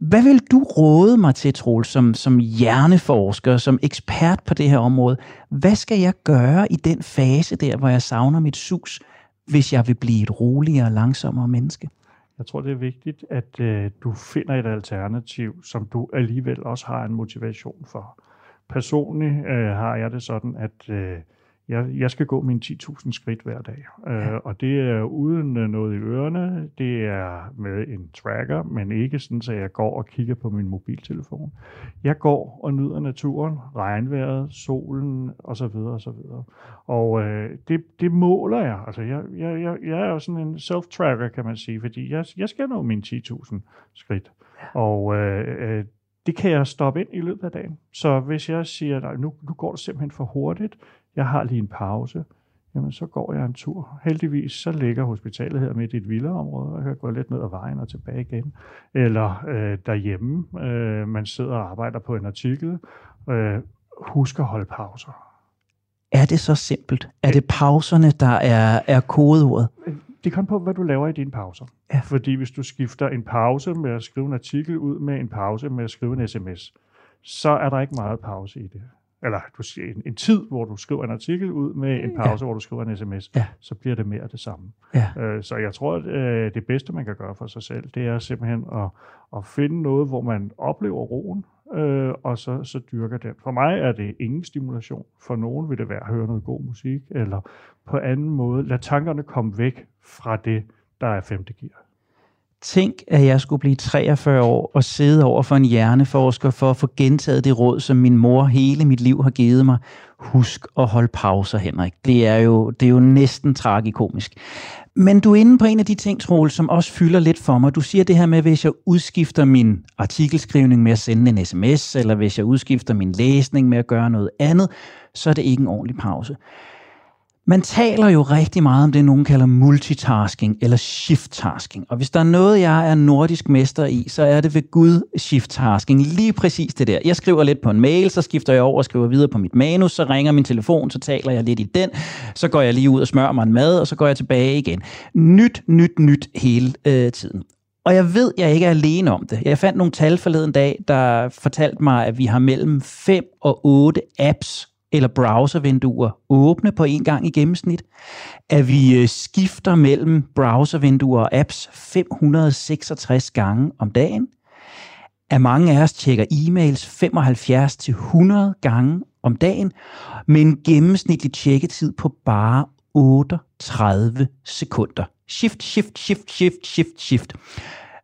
[0.00, 4.78] Hvad vil du råde mig til, Troel, som, som hjerneforsker, som ekspert på det her
[4.78, 5.16] område?
[5.50, 9.00] Hvad skal jeg gøre i den fase der, hvor jeg savner mit sus,
[9.46, 11.88] hvis jeg vil blive et roligere og langsommere menneske?
[12.40, 16.86] Jeg tror, det er vigtigt, at øh, du finder et alternativ, som du alligevel også
[16.86, 18.22] har en motivation for.
[18.68, 21.18] Personligt øh, har jeg det sådan, at øh,
[21.70, 23.84] jeg, jeg skal gå mine 10.000 skridt hver dag.
[24.06, 24.34] Øh, ja.
[24.34, 26.70] Øh, og det er uden øh, noget i ørerne.
[26.78, 30.68] Det er med en tracker, men ikke sådan, at jeg går og kigger på min
[30.68, 31.52] mobiltelefon.
[32.04, 35.76] Jeg går og nyder naturen, regnvejret, solen osv.
[35.76, 36.20] osv.
[36.86, 38.82] Og øh, det, det måler jeg.
[38.86, 42.24] Altså, jeg, jeg, jeg, jeg er jo sådan en self-tracker, kan man sige, fordi jeg,
[42.36, 43.60] jeg skal nå mine 10.000
[43.94, 44.32] skridt.
[44.74, 45.84] Og øh, øh,
[46.26, 47.78] det kan jeg stoppe ind i løbet af dagen.
[47.92, 50.76] Så hvis jeg siger, at nu, nu går det simpelthen for hurtigt,
[51.20, 52.24] jeg har lige en pause,
[52.74, 54.00] jamen så går jeg en tur.
[54.04, 57.42] Heldigvis så ligger hospitalet her midt i et villaområde, og jeg kan gå lidt ned
[57.42, 58.52] ad vejen og tilbage igen.
[58.94, 62.78] Eller øh, derhjemme, øh, man sidder og arbejder på en artikel.
[63.30, 63.58] Øh,
[64.06, 65.36] husk at holde pauser.
[66.12, 67.08] Er det så simpelt?
[67.22, 69.68] Er det pauserne, der er, er kodeordet?
[70.24, 71.66] Det kommer på, hvad du laver i dine pauser.
[71.92, 72.00] Ja.
[72.04, 75.68] Fordi hvis du skifter en pause med at skrive en artikel ud med en pause
[75.68, 76.74] med at skrive en sms,
[77.22, 78.82] så er der ikke meget pause i det
[79.22, 82.44] eller du siger, en, en tid, hvor du skriver en artikel ud med en pause,
[82.44, 82.46] ja.
[82.46, 83.46] hvor du skriver en sms, ja.
[83.60, 84.72] så bliver det mere det samme.
[84.94, 85.22] Ja.
[85.22, 88.06] Øh, så jeg tror, at øh, det bedste, man kan gøre for sig selv, det
[88.06, 88.88] er simpelthen at,
[89.36, 91.44] at finde noget, hvor man oplever roen,
[91.74, 93.34] øh, og så, så dyrker den.
[93.42, 95.04] For mig er det ingen stimulation.
[95.20, 97.40] For nogen vil det være at høre noget god musik, eller
[97.86, 100.64] på anden måde lad tankerne komme væk fra det,
[101.00, 101.89] der er femte gear.
[102.62, 106.76] Tænk, at jeg skulle blive 43 år og sidde over for en hjerneforsker for at
[106.76, 109.78] få gentaget det råd, som min mor hele mit liv har givet mig.
[110.18, 111.92] Husk at holde pauser, Henrik.
[112.04, 114.32] Det er jo, det er jo næsten tragikomisk.
[114.96, 117.58] Men du er inde på en af de ting, Troel, som også fylder lidt for
[117.58, 117.74] mig.
[117.74, 121.96] Du siger det her med, hvis jeg udskifter min artikelskrivning med at sende en sms,
[121.96, 124.68] eller hvis jeg udskifter min læsning med at gøre noget andet,
[125.14, 126.36] så er det ikke en ordentlig pause.
[127.46, 131.84] Man taler jo rigtig meget om det, nogen kalder multitasking eller shift-tasking.
[131.88, 135.02] Og hvis der er noget, jeg er nordisk mester i, så er det ved Gud
[135.18, 136.02] shift-tasking.
[136.16, 136.98] Lige præcis det der.
[137.04, 139.54] Jeg skriver lidt på en mail, så skifter jeg over og skriver videre på mit
[139.54, 141.90] manus, så ringer min telefon, så taler jeg lidt i den,
[142.34, 144.58] så går jeg lige ud og smører mig en mad, og så går jeg tilbage
[144.58, 144.82] igen.
[145.14, 147.42] Nyt, nyt, nyt hele øh, tiden.
[147.84, 149.42] Og jeg ved, jeg ikke er alene om det.
[149.44, 153.60] Jeg fandt nogle tal forleden dag, der fortalte mig, at vi har mellem 5 og
[153.66, 157.82] 8 apps eller browservinduer åbne på en gang i gennemsnit,
[158.50, 164.28] at vi øh, skifter mellem browservinduer og apps 566 gange om dagen,
[165.30, 167.04] at mange af os tjekker e-mails
[168.52, 169.72] 75-100 gange om dagen,
[170.26, 172.64] med en gennemsnitlig tjekketid på bare
[172.94, 175.04] 38 sekunder.
[175.28, 177.34] Shift, shift, shift, shift, shift, shift.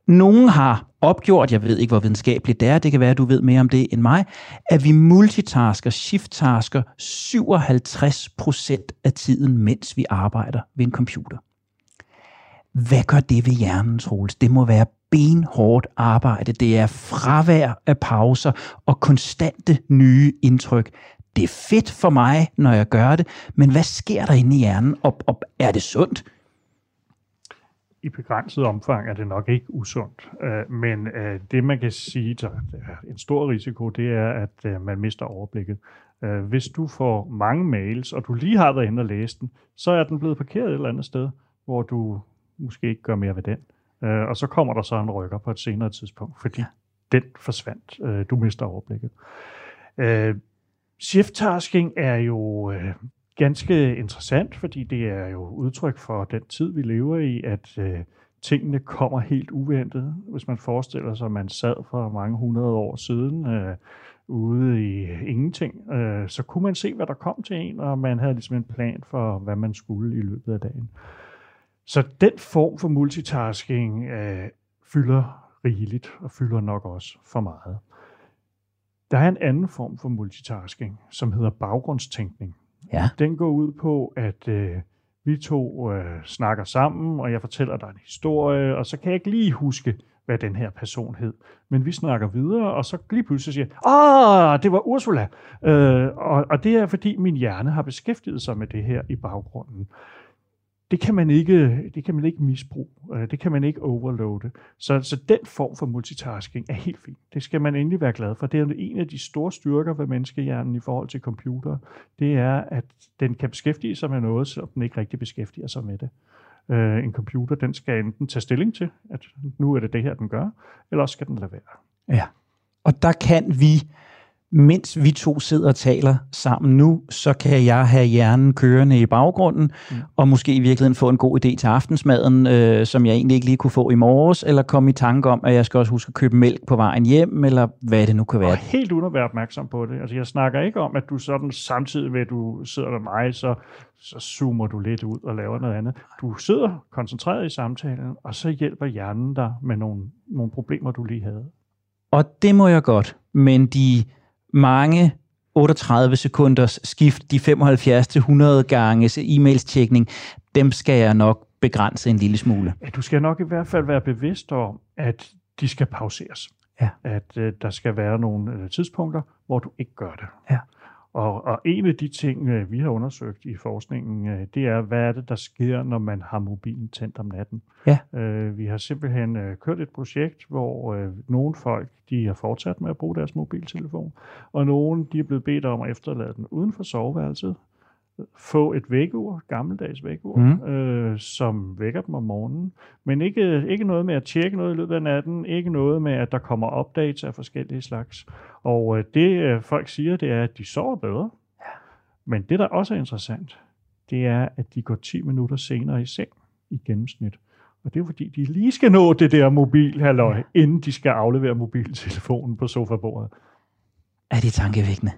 [0.07, 3.25] Nogle har opgjort, jeg ved ikke, hvor videnskabeligt det er, det kan være, at du
[3.25, 4.25] ved mere om det end mig,
[4.71, 11.37] at vi multitasker, shift-tasker 57% af tiden, mens vi arbejder ved en computer.
[12.73, 14.35] Hvad gør det ved hjernen, Troels?
[14.35, 16.53] Det må være benhårdt arbejde.
[16.53, 18.53] Det er fravær af pauser
[18.87, 20.91] og konstante nye indtryk.
[21.37, 24.59] Det er fedt for mig, når jeg gør det, men hvad sker der inde i
[24.59, 24.97] hjernen?
[25.03, 26.25] Og, og er det sundt?
[28.07, 30.31] I begrænset omfang er det nok ikke usundt.
[30.43, 34.65] Øh, men øh, det, man kan sige, der er en stor risiko, det er, at
[34.65, 35.79] øh, man mister overblikket.
[36.21, 39.91] Hvis du får mange mails, og du lige har været inde og læst den, så
[39.91, 41.29] er den blevet parkeret et eller andet sted,
[41.65, 42.21] hvor du
[42.59, 43.59] måske ikke gør mere ved den.
[44.01, 46.67] Og så kommer der så en rykker på et senere tidspunkt, fordi ja.
[47.13, 48.01] den forsvandt.
[48.31, 49.11] Du mister overblikket.
[51.03, 52.73] Shift-tasking er jo
[53.37, 58.05] ganske interessant, fordi det er jo udtryk for den tid, vi lever i, at øh,
[58.43, 60.15] tingene kommer helt uventet.
[60.29, 63.77] Hvis man forestiller sig, at man sad for mange hundrede år siden øh,
[64.29, 68.19] ude i ingenting, øh, så kunne man se, hvad der kom til en, og man
[68.19, 70.91] havde ligesom en plan for, hvad man skulle i løbet af dagen.
[71.85, 74.49] Så den form for multitasking øh,
[74.93, 77.79] fylder rigeligt, og fylder nok også for meget.
[79.11, 82.57] Der er en anden form for multitasking, som hedder baggrundstænkning.
[82.93, 83.09] Ja.
[83.19, 84.77] Den går ud på, at øh,
[85.25, 89.15] vi to øh, snakker sammen, og jeg fortæller dig en historie, og så kan jeg
[89.15, 89.95] ikke lige huske,
[90.27, 91.35] hvad den her person hed.
[91.69, 95.29] Men vi snakker videre, og så lige pludselig siger ah, det var Ursula.
[95.65, 99.17] Øh, og, og det er, fordi min hjerne har beskæftiget sig med det her i
[99.17, 99.89] baggrunden
[100.91, 102.89] det kan man ikke, det kan man ikke misbruge.
[103.15, 104.51] Øh, det kan man ikke overloade.
[104.79, 107.19] Så, så den form for multitasking er helt fint.
[107.35, 108.47] Det skal man endelig være glad for.
[108.47, 111.79] Det er en af de store styrker ved menneskehjernen i forhold til computer.
[112.19, 112.85] Det er, at
[113.21, 116.09] den kan beskæftige sig med noget, som den ikke rigtig beskæftiger sig med det.
[116.69, 119.21] Øh, en computer, den skal enten tage stilling til, at
[119.59, 120.51] nu er det det her, den gør,
[120.91, 122.17] eller også skal den lade være.
[122.17, 122.27] Ja,
[122.85, 123.83] og der kan vi
[124.53, 129.07] mens vi to sidder og taler sammen nu, så kan jeg have hjernen kørende i
[129.07, 129.97] baggrunden, mm.
[130.17, 133.47] og måske i virkeligheden få en god idé til aftensmaden, øh, som jeg egentlig ikke
[133.47, 136.11] lige kunne få i morges, eller komme i tanke om, at jeg skal også huske
[136.11, 138.51] at købe mælk på vejen hjem, eller hvad det nu kan være.
[138.51, 140.01] Og helt uden at være opmærksom på det.
[140.01, 143.35] Altså jeg snakker ikke om, at du sådan samtidig med, at du sidder med mig,
[143.35, 143.55] så,
[144.01, 145.95] så zoomer du lidt ud og laver noget andet.
[146.21, 151.05] Du sidder koncentreret i samtalen, og så hjælper hjernen dig med nogle, nogle problemer, du
[151.05, 151.45] lige havde.
[152.11, 154.05] Og det må jeg godt, men de
[154.57, 155.15] mange
[155.55, 160.09] 38 sekunders skift, de 75 til 100 gange e-mails tjekning,
[160.55, 162.75] dem skal jeg nok begrænse en lille smule.
[162.83, 165.31] Ja, du skal nok i hvert fald være bevidst om, at
[165.61, 166.49] de skal pauseres.
[166.81, 166.89] Ja.
[167.05, 170.27] At uh, der skal være nogle uh, tidspunkter, hvor du ikke gør det.
[170.51, 170.59] Ja.
[171.17, 174.81] Og, og en af de ting, uh, vi har undersøgt i forskningen, uh, det er,
[174.81, 177.63] hvad er det, der sker, når man har mobilen tændt om natten.
[177.87, 177.99] Ja.
[178.13, 182.91] Uh, vi har simpelthen uh, kørt et projekt, hvor nogle folk de har fortsat med
[182.91, 184.13] at bruge deres mobiltelefon,
[184.53, 187.57] og nogle de er blevet bedt om at efterlade den uden for soveværelset,
[188.39, 190.69] få et vækkeur, gammeldags vækkeur, mm.
[190.69, 192.73] øh, som vækker dem om morgenen.
[193.05, 196.13] Men ikke, ikke noget med at tjekke noget i løbet af natten, ikke noget med,
[196.13, 198.27] at der kommer updates af forskellige slags.
[198.63, 201.31] Og øh, det øh, folk siger, det er, at de sover bedre.
[201.61, 201.71] Ja.
[202.25, 203.59] Men det, der også er interessant,
[204.11, 206.29] det er, at de går 10 minutter senere i seng
[206.71, 207.35] i gennemsnit.
[207.85, 211.11] Og det er fordi, de lige skal nå det der mobil, halløj, inden de skal
[211.11, 213.31] aflevere mobiltelefonen på sofabordet.
[214.31, 215.13] Er det tankevækkende?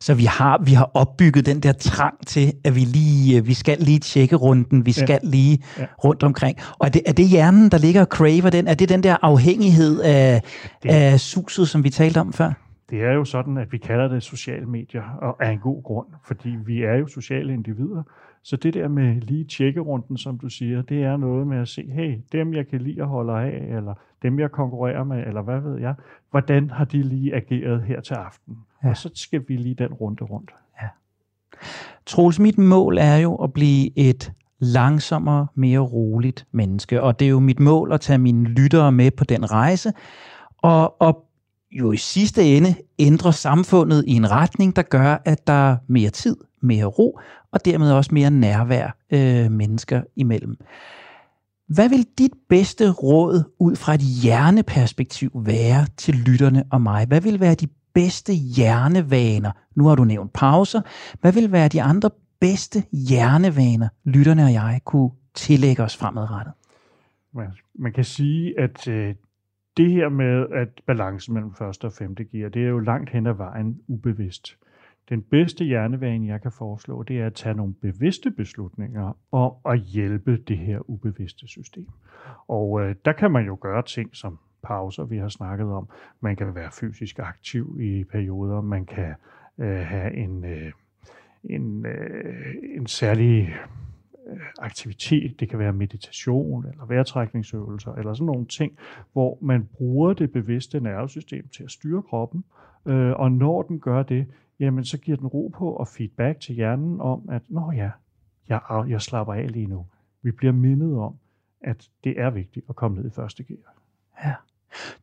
[0.00, 3.78] Så vi har, vi har opbygget den der trang til, at vi lige vi skal
[3.78, 5.28] lige tjekke runden, vi skal ja.
[5.28, 5.86] lige ja.
[6.04, 6.58] rundt omkring.
[6.78, 8.68] Og er det, er det hjernen, der ligger og craver den?
[8.68, 10.42] Er det den der afhængighed af,
[10.82, 12.52] det, af suset, som vi talte om før?
[12.90, 16.06] Det er jo sådan, at vi kalder det sociale medier, og er en god grund,
[16.26, 18.02] fordi vi er jo sociale individer.
[18.46, 21.90] Så det der med lige tjekkerunden, som du siger, det er noget med at se,
[21.90, 25.60] hey, dem jeg kan lide at holde af, eller dem jeg konkurrerer med, eller hvad
[25.60, 25.94] ved jeg,
[26.30, 28.56] hvordan har de lige ageret her til aften?
[28.84, 28.88] Ja.
[28.88, 30.50] Og så skal vi lige den runde rundt.
[30.82, 30.88] Ja.
[32.06, 37.30] Troels, mit mål er jo at blive et langsommere, mere roligt menneske, og det er
[37.30, 39.92] jo mit mål at tage mine lyttere med på den rejse,
[40.58, 41.24] og, og
[41.70, 46.10] jo i sidste ende ændre samfundet i en retning, der gør, at der er mere
[46.10, 47.20] tid, mere ro,
[47.56, 50.56] og dermed også mere nærvær øh, mennesker imellem.
[51.68, 57.06] Hvad vil dit bedste råd ud fra et hjerneperspektiv være til lytterne og mig?
[57.06, 59.52] Hvad vil være de bedste hjernevaner?
[59.74, 60.80] Nu har du nævnt pauser.
[61.20, 66.52] Hvad vil være de andre bedste hjernevaner, lytterne og jeg kunne tillægge os fremadrettet?
[67.78, 69.14] Man kan sige, at øh,
[69.76, 73.26] det her med at balancen mellem første og femte gear, det er jo langt hen
[73.26, 74.56] ad vejen ubevidst.
[75.08, 79.80] Den bedste hjernevane, jeg kan foreslå, det er at tage nogle bevidste beslutninger om at
[79.80, 81.88] hjælpe det her ubevidste system.
[82.48, 85.88] Og øh, der kan man jo gøre ting som pauser, vi har snakket om.
[86.20, 88.60] Man kan være fysisk aktiv i perioder.
[88.60, 89.14] Man kan
[89.58, 90.72] øh, have en, øh,
[91.44, 93.56] en, øh, en særlig
[94.30, 95.40] øh, aktivitet.
[95.40, 98.78] Det kan være meditation eller vejrtrækningsøvelser eller sådan nogle ting,
[99.12, 102.44] hvor man bruger det bevidste nervesystem til at styre kroppen.
[102.86, 104.26] Øh, og når den gør det,
[104.60, 107.90] jamen så giver den ro på og feedback til hjernen om, at nå ja,
[108.48, 109.86] jeg, jeg slapper af lige nu.
[110.22, 111.14] Vi bliver mindet om,
[111.60, 113.74] at det er vigtigt at komme ned i første gear.
[114.24, 114.34] Ja.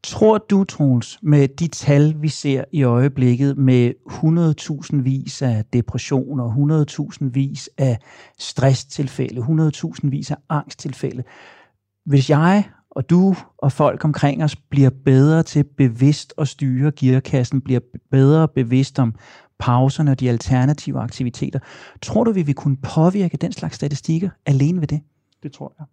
[0.04, 3.94] Tror du, Troels, med de tal, vi ser i øjeblikket, med
[4.94, 7.98] 100.000 vis af depressioner, 100.000 vis af
[8.40, 11.24] stresstilfælde, 100.000 vis af angsttilfælde,
[12.06, 17.62] hvis jeg og du og folk omkring os bliver bedre til bevidst at styre gearkassen,
[17.62, 17.80] bliver
[18.12, 19.16] bedre bevidst om
[19.60, 21.60] pauserne og de alternative aktiviteter,
[22.02, 25.02] tror du, vi vil kunne påvirke den slags statistikker alene ved det?
[25.44, 25.86] Det tror jeg.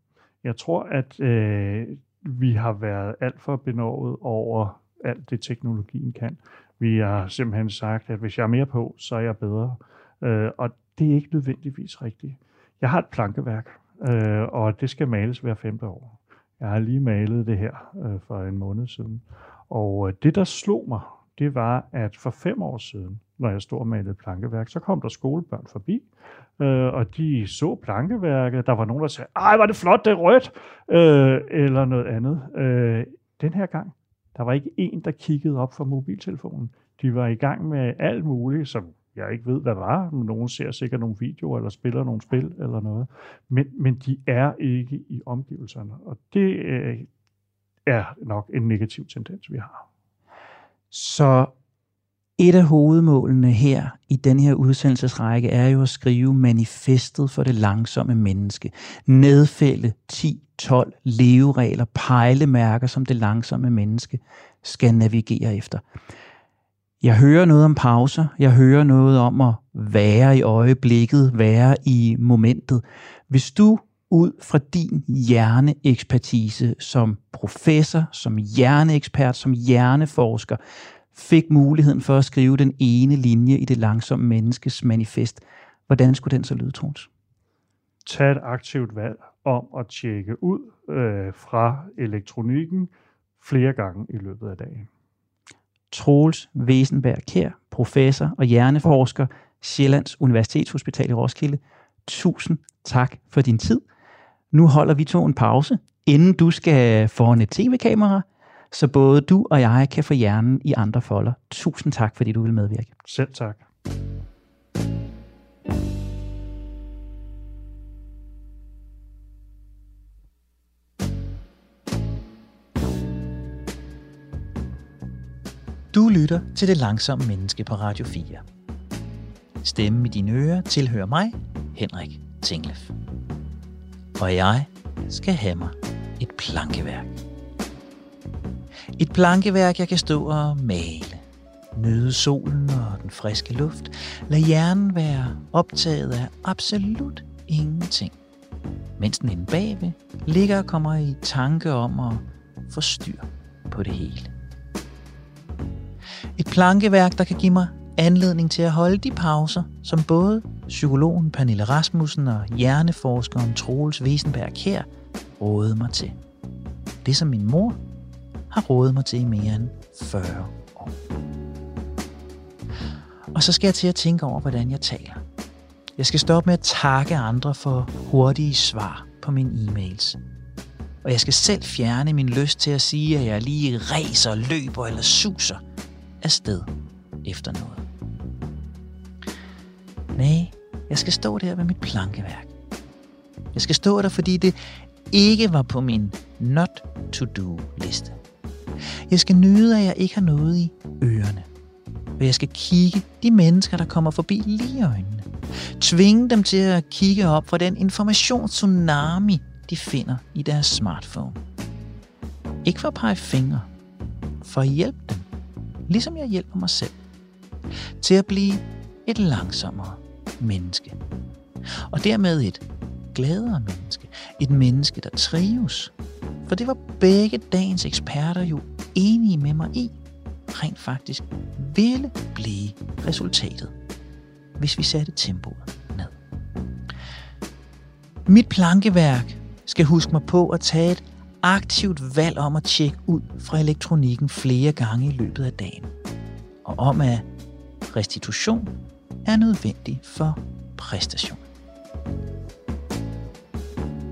[0.44, 1.86] Jeg tror, at øh,
[2.22, 6.38] vi har været alt for benovet over alt det, teknologien kan.
[6.78, 9.76] Vi har simpelthen sagt, at hvis jeg er mere på, så er jeg bedre.
[10.22, 12.34] Øh, og det er ikke nødvendigvis rigtigt.
[12.80, 13.68] Jeg har et plankeværk,
[14.08, 16.20] øh, og det skal males hver femte år.
[16.60, 19.22] Jeg har lige malet det her øh, for en måned siden.
[19.70, 21.00] Og øh, det, der slog mig,
[21.38, 25.00] det var, at for fem år siden, når jeg stod og malede plankeværk, så kom
[25.00, 26.02] der skolebørn forbi,
[26.60, 28.66] øh, og de så plankeværket.
[28.66, 30.52] Der var nogen, der sagde, ej, var det flot, det er rødt,
[30.90, 32.42] øh, eller noget andet.
[32.56, 33.06] Øh,
[33.40, 33.92] Den her gang,
[34.36, 36.74] der var ikke en, der kiggede op for mobiltelefonen.
[37.02, 40.10] De var i gang med alt muligt, som jeg ikke ved, hvad var.
[40.12, 43.06] Nogen ser sikkert nogle videoer, eller spiller nogle spil, eller noget.
[43.48, 45.92] Men, men de er ikke i omgivelserne.
[46.04, 46.98] Og det øh,
[47.86, 49.89] er nok en negativ tendens, vi har.
[50.90, 51.46] Så
[52.38, 57.54] et af hovedmålene her i den her udsendelsesrække er jo at skrive manifestet for det
[57.54, 58.72] langsomme menneske.
[59.06, 64.18] Nedfælde 10-12 leveregler, pejlemærker, som det langsomme menneske
[64.62, 65.78] skal navigere efter.
[67.02, 68.26] Jeg hører noget om pauser.
[68.38, 72.82] Jeg hører noget om at være i øjeblikket, være i momentet.
[73.28, 73.78] Hvis du
[74.10, 80.56] ud fra din hjerneekspertise som professor, som hjerneekspert, som hjerneforsker,
[81.16, 85.40] fik muligheden for at skrive den ene linje i det langsomme menneskes manifest,
[85.86, 87.10] hvordan skulle den så lyde, Troels?
[88.06, 92.88] Tag et aktivt valg om at tjekke ud øh, fra elektronikken
[93.42, 94.88] flere gange i løbet af dagen.
[95.92, 99.26] Troels Wesenberg Kær, professor og hjerneforsker,
[99.62, 101.58] Sjællands Universitetshospital i Roskilde.
[102.06, 103.80] Tusind tak for din tid.
[104.50, 108.20] Nu holder vi to en pause, inden du skal foran et tv-kamera,
[108.72, 111.32] så både du og jeg kan få hjernen i andre folder.
[111.50, 112.90] Tusind tak, fordi du vil medvirke.
[113.06, 113.56] Selv tak.
[125.94, 128.24] Du lytter til Det Langsomme Menneske på Radio 4.
[129.64, 131.32] Stemmen i dine ører tilhører mig,
[131.74, 132.90] Henrik Tinglef.
[134.20, 134.64] Og jeg
[135.08, 135.68] skal have mig
[136.20, 137.06] et plankeværk.
[138.98, 141.18] Et plankeværk, jeg kan stå og male.
[141.76, 143.90] Nyde solen og den friske luft.
[144.28, 148.12] Lad hjernen være optaget af absolut ingenting.
[148.98, 149.90] Mens den inde bagved
[150.26, 152.12] ligger og kommer i tanke om at
[152.70, 153.22] få styr
[153.70, 154.32] på det hele.
[156.38, 157.66] Et plankeværk, der kan give mig
[157.98, 164.52] anledning til at holde de pauser, som både psykologen Pernille Rasmussen og hjerneforskeren Troels Wesenberg
[164.56, 164.82] her
[165.40, 166.12] rådede mig til.
[167.06, 167.76] Det som min mor
[168.50, 169.68] har rådet mig til i mere end
[170.02, 170.46] 40
[170.76, 170.90] år.
[173.34, 175.14] Og så skal jeg til at tænke over, hvordan jeg taler.
[175.98, 180.18] Jeg skal stoppe med at takke andre for hurtige svar på mine e-mails.
[181.04, 184.86] Og jeg skal selv fjerne min lyst til at sige, at jeg lige racer, løber
[184.86, 185.56] eller suser
[186.22, 186.60] afsted
[187.26, 187.80] efter noget.
[190.16, 190.50] Nej,
[190.90, 192.46] jeg skal stå der ved mit plankeværk.
[193.54, 194.54] Jeg skal stå der, fordi det
[195.12, 196.82] ikke var på min not
[197.12, 198.12] to do liste.
[199.10, 200.70] Jeg skal nyde, at jeg ikke har noget i
[201.02, 201.42] ørerne.
[202.20, 205.22] Og jeg skal kigge de mennesker, der kommer forbi lige i øjnene.
[205.80, 211.32] Tvinge dem til at kigge op for den informationstsunami, de finder i deres smartphone.
[212.64, 213.60] Ikke for at pege fingre,
[214.42, 215.18] for at hjælpe dem,
[215.88, 216.92] ligesom jeg hjælper mig selv,
[218.02, 218.54] til at blive
[219.06, 219.99] et langsommere
[220.40, 220.94] menneske.
[221.90, 222.70] Og dermed et
[223.14, 224.08] gladere menneske.
[224.40, 225.92] Et menneske, der trives.
[226.48, 228.60] For det var begge dagens eksperter jo
[228.94, 229.90] enige med mig i,
[230.48, 231.22] rent faktisk
[231.74, 232.70] ville blive
[233.06, 233.70] resultatet,
[234.58, 236.06] hvis vi satte tempoet ned.
[238.26, 239.36] Mit plankeværk
[239.66, 241.04] skal huske mig på at tage et
[241.42, 245.84] aktivt valg om at tjekke ud fra elektronikken flere gange i løbet af dagen.
[246.64, 247.20] Og om at
[247.96, 248.68] restitution
[249.30, 250.38] er nødvendig for
[250.76, 251.38] præstation.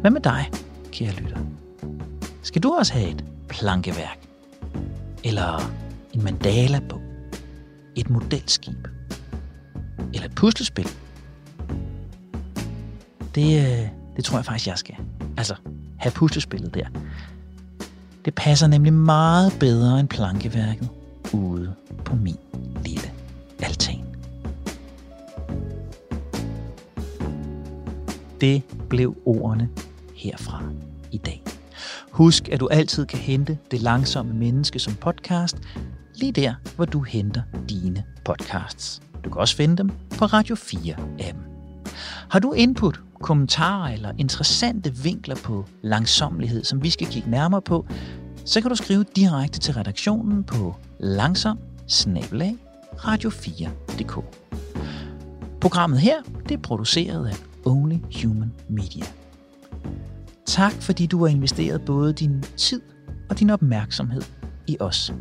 [0.00, 0.50] Hvad med dig,
[0.92, 1.38] kære lytter?
[2.42, 4.18] Skal du også have et plankeværk?
[5.24, 5.72] Eller
[6.14, 7.00] en mandala på?
[7.96, 8.88] Et modelskib?
[10.14, 10.88] Eller et puslespil?
[13.34, 14.96] Det, øh, det tror jeg faktisk, jeg skal.
[15.36, 15.54] Altså,
[15.96, 16.86] have puslespillet der.
[18.24, 20.88] Det passer nemlig meget bedre end plankeværket
[21.32, 22.36] ude på min
[28.41, 29.68] Det blev ordene
[30.14, 30.62] herfra
[31.12, 31.43] i dag.
[32.11, 35.57] Husk, at du altid kan hente Det Langsomme Menneske som podcast,
[36.14, 39.03] lige der, hvor du henter dine podcasts.
[39.24, 41.49] Du kan også finde dem på Radio 4-appen.
[42.30, 47.86] Har du input, kommentarer eller interessante vinkler på langsomlighed, som vi skal kigge nærmere på,
[48.45, 51.59] så kan du skrive direkte til redaktionen på langsom
[52.97, 54.24] radio4.dk.
[55.61, 57.47] Programmet her det er produceret af
[57.99, 59.05] Only Human Media.
[60.46, 62.80] Tak fordi du har investeret både din tid
[63.30, 64.22] og din opmærksomhed
[64.66, 65.12] i os.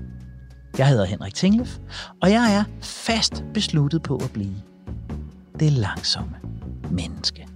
[0.77, 1.77] Jeg hedder Henrik Tinglef,
[2.21, 4.55] og jeg er fast besluttet på at blive
[5.59, 6.35] det langsomme
[6.91, 7.46] menneske.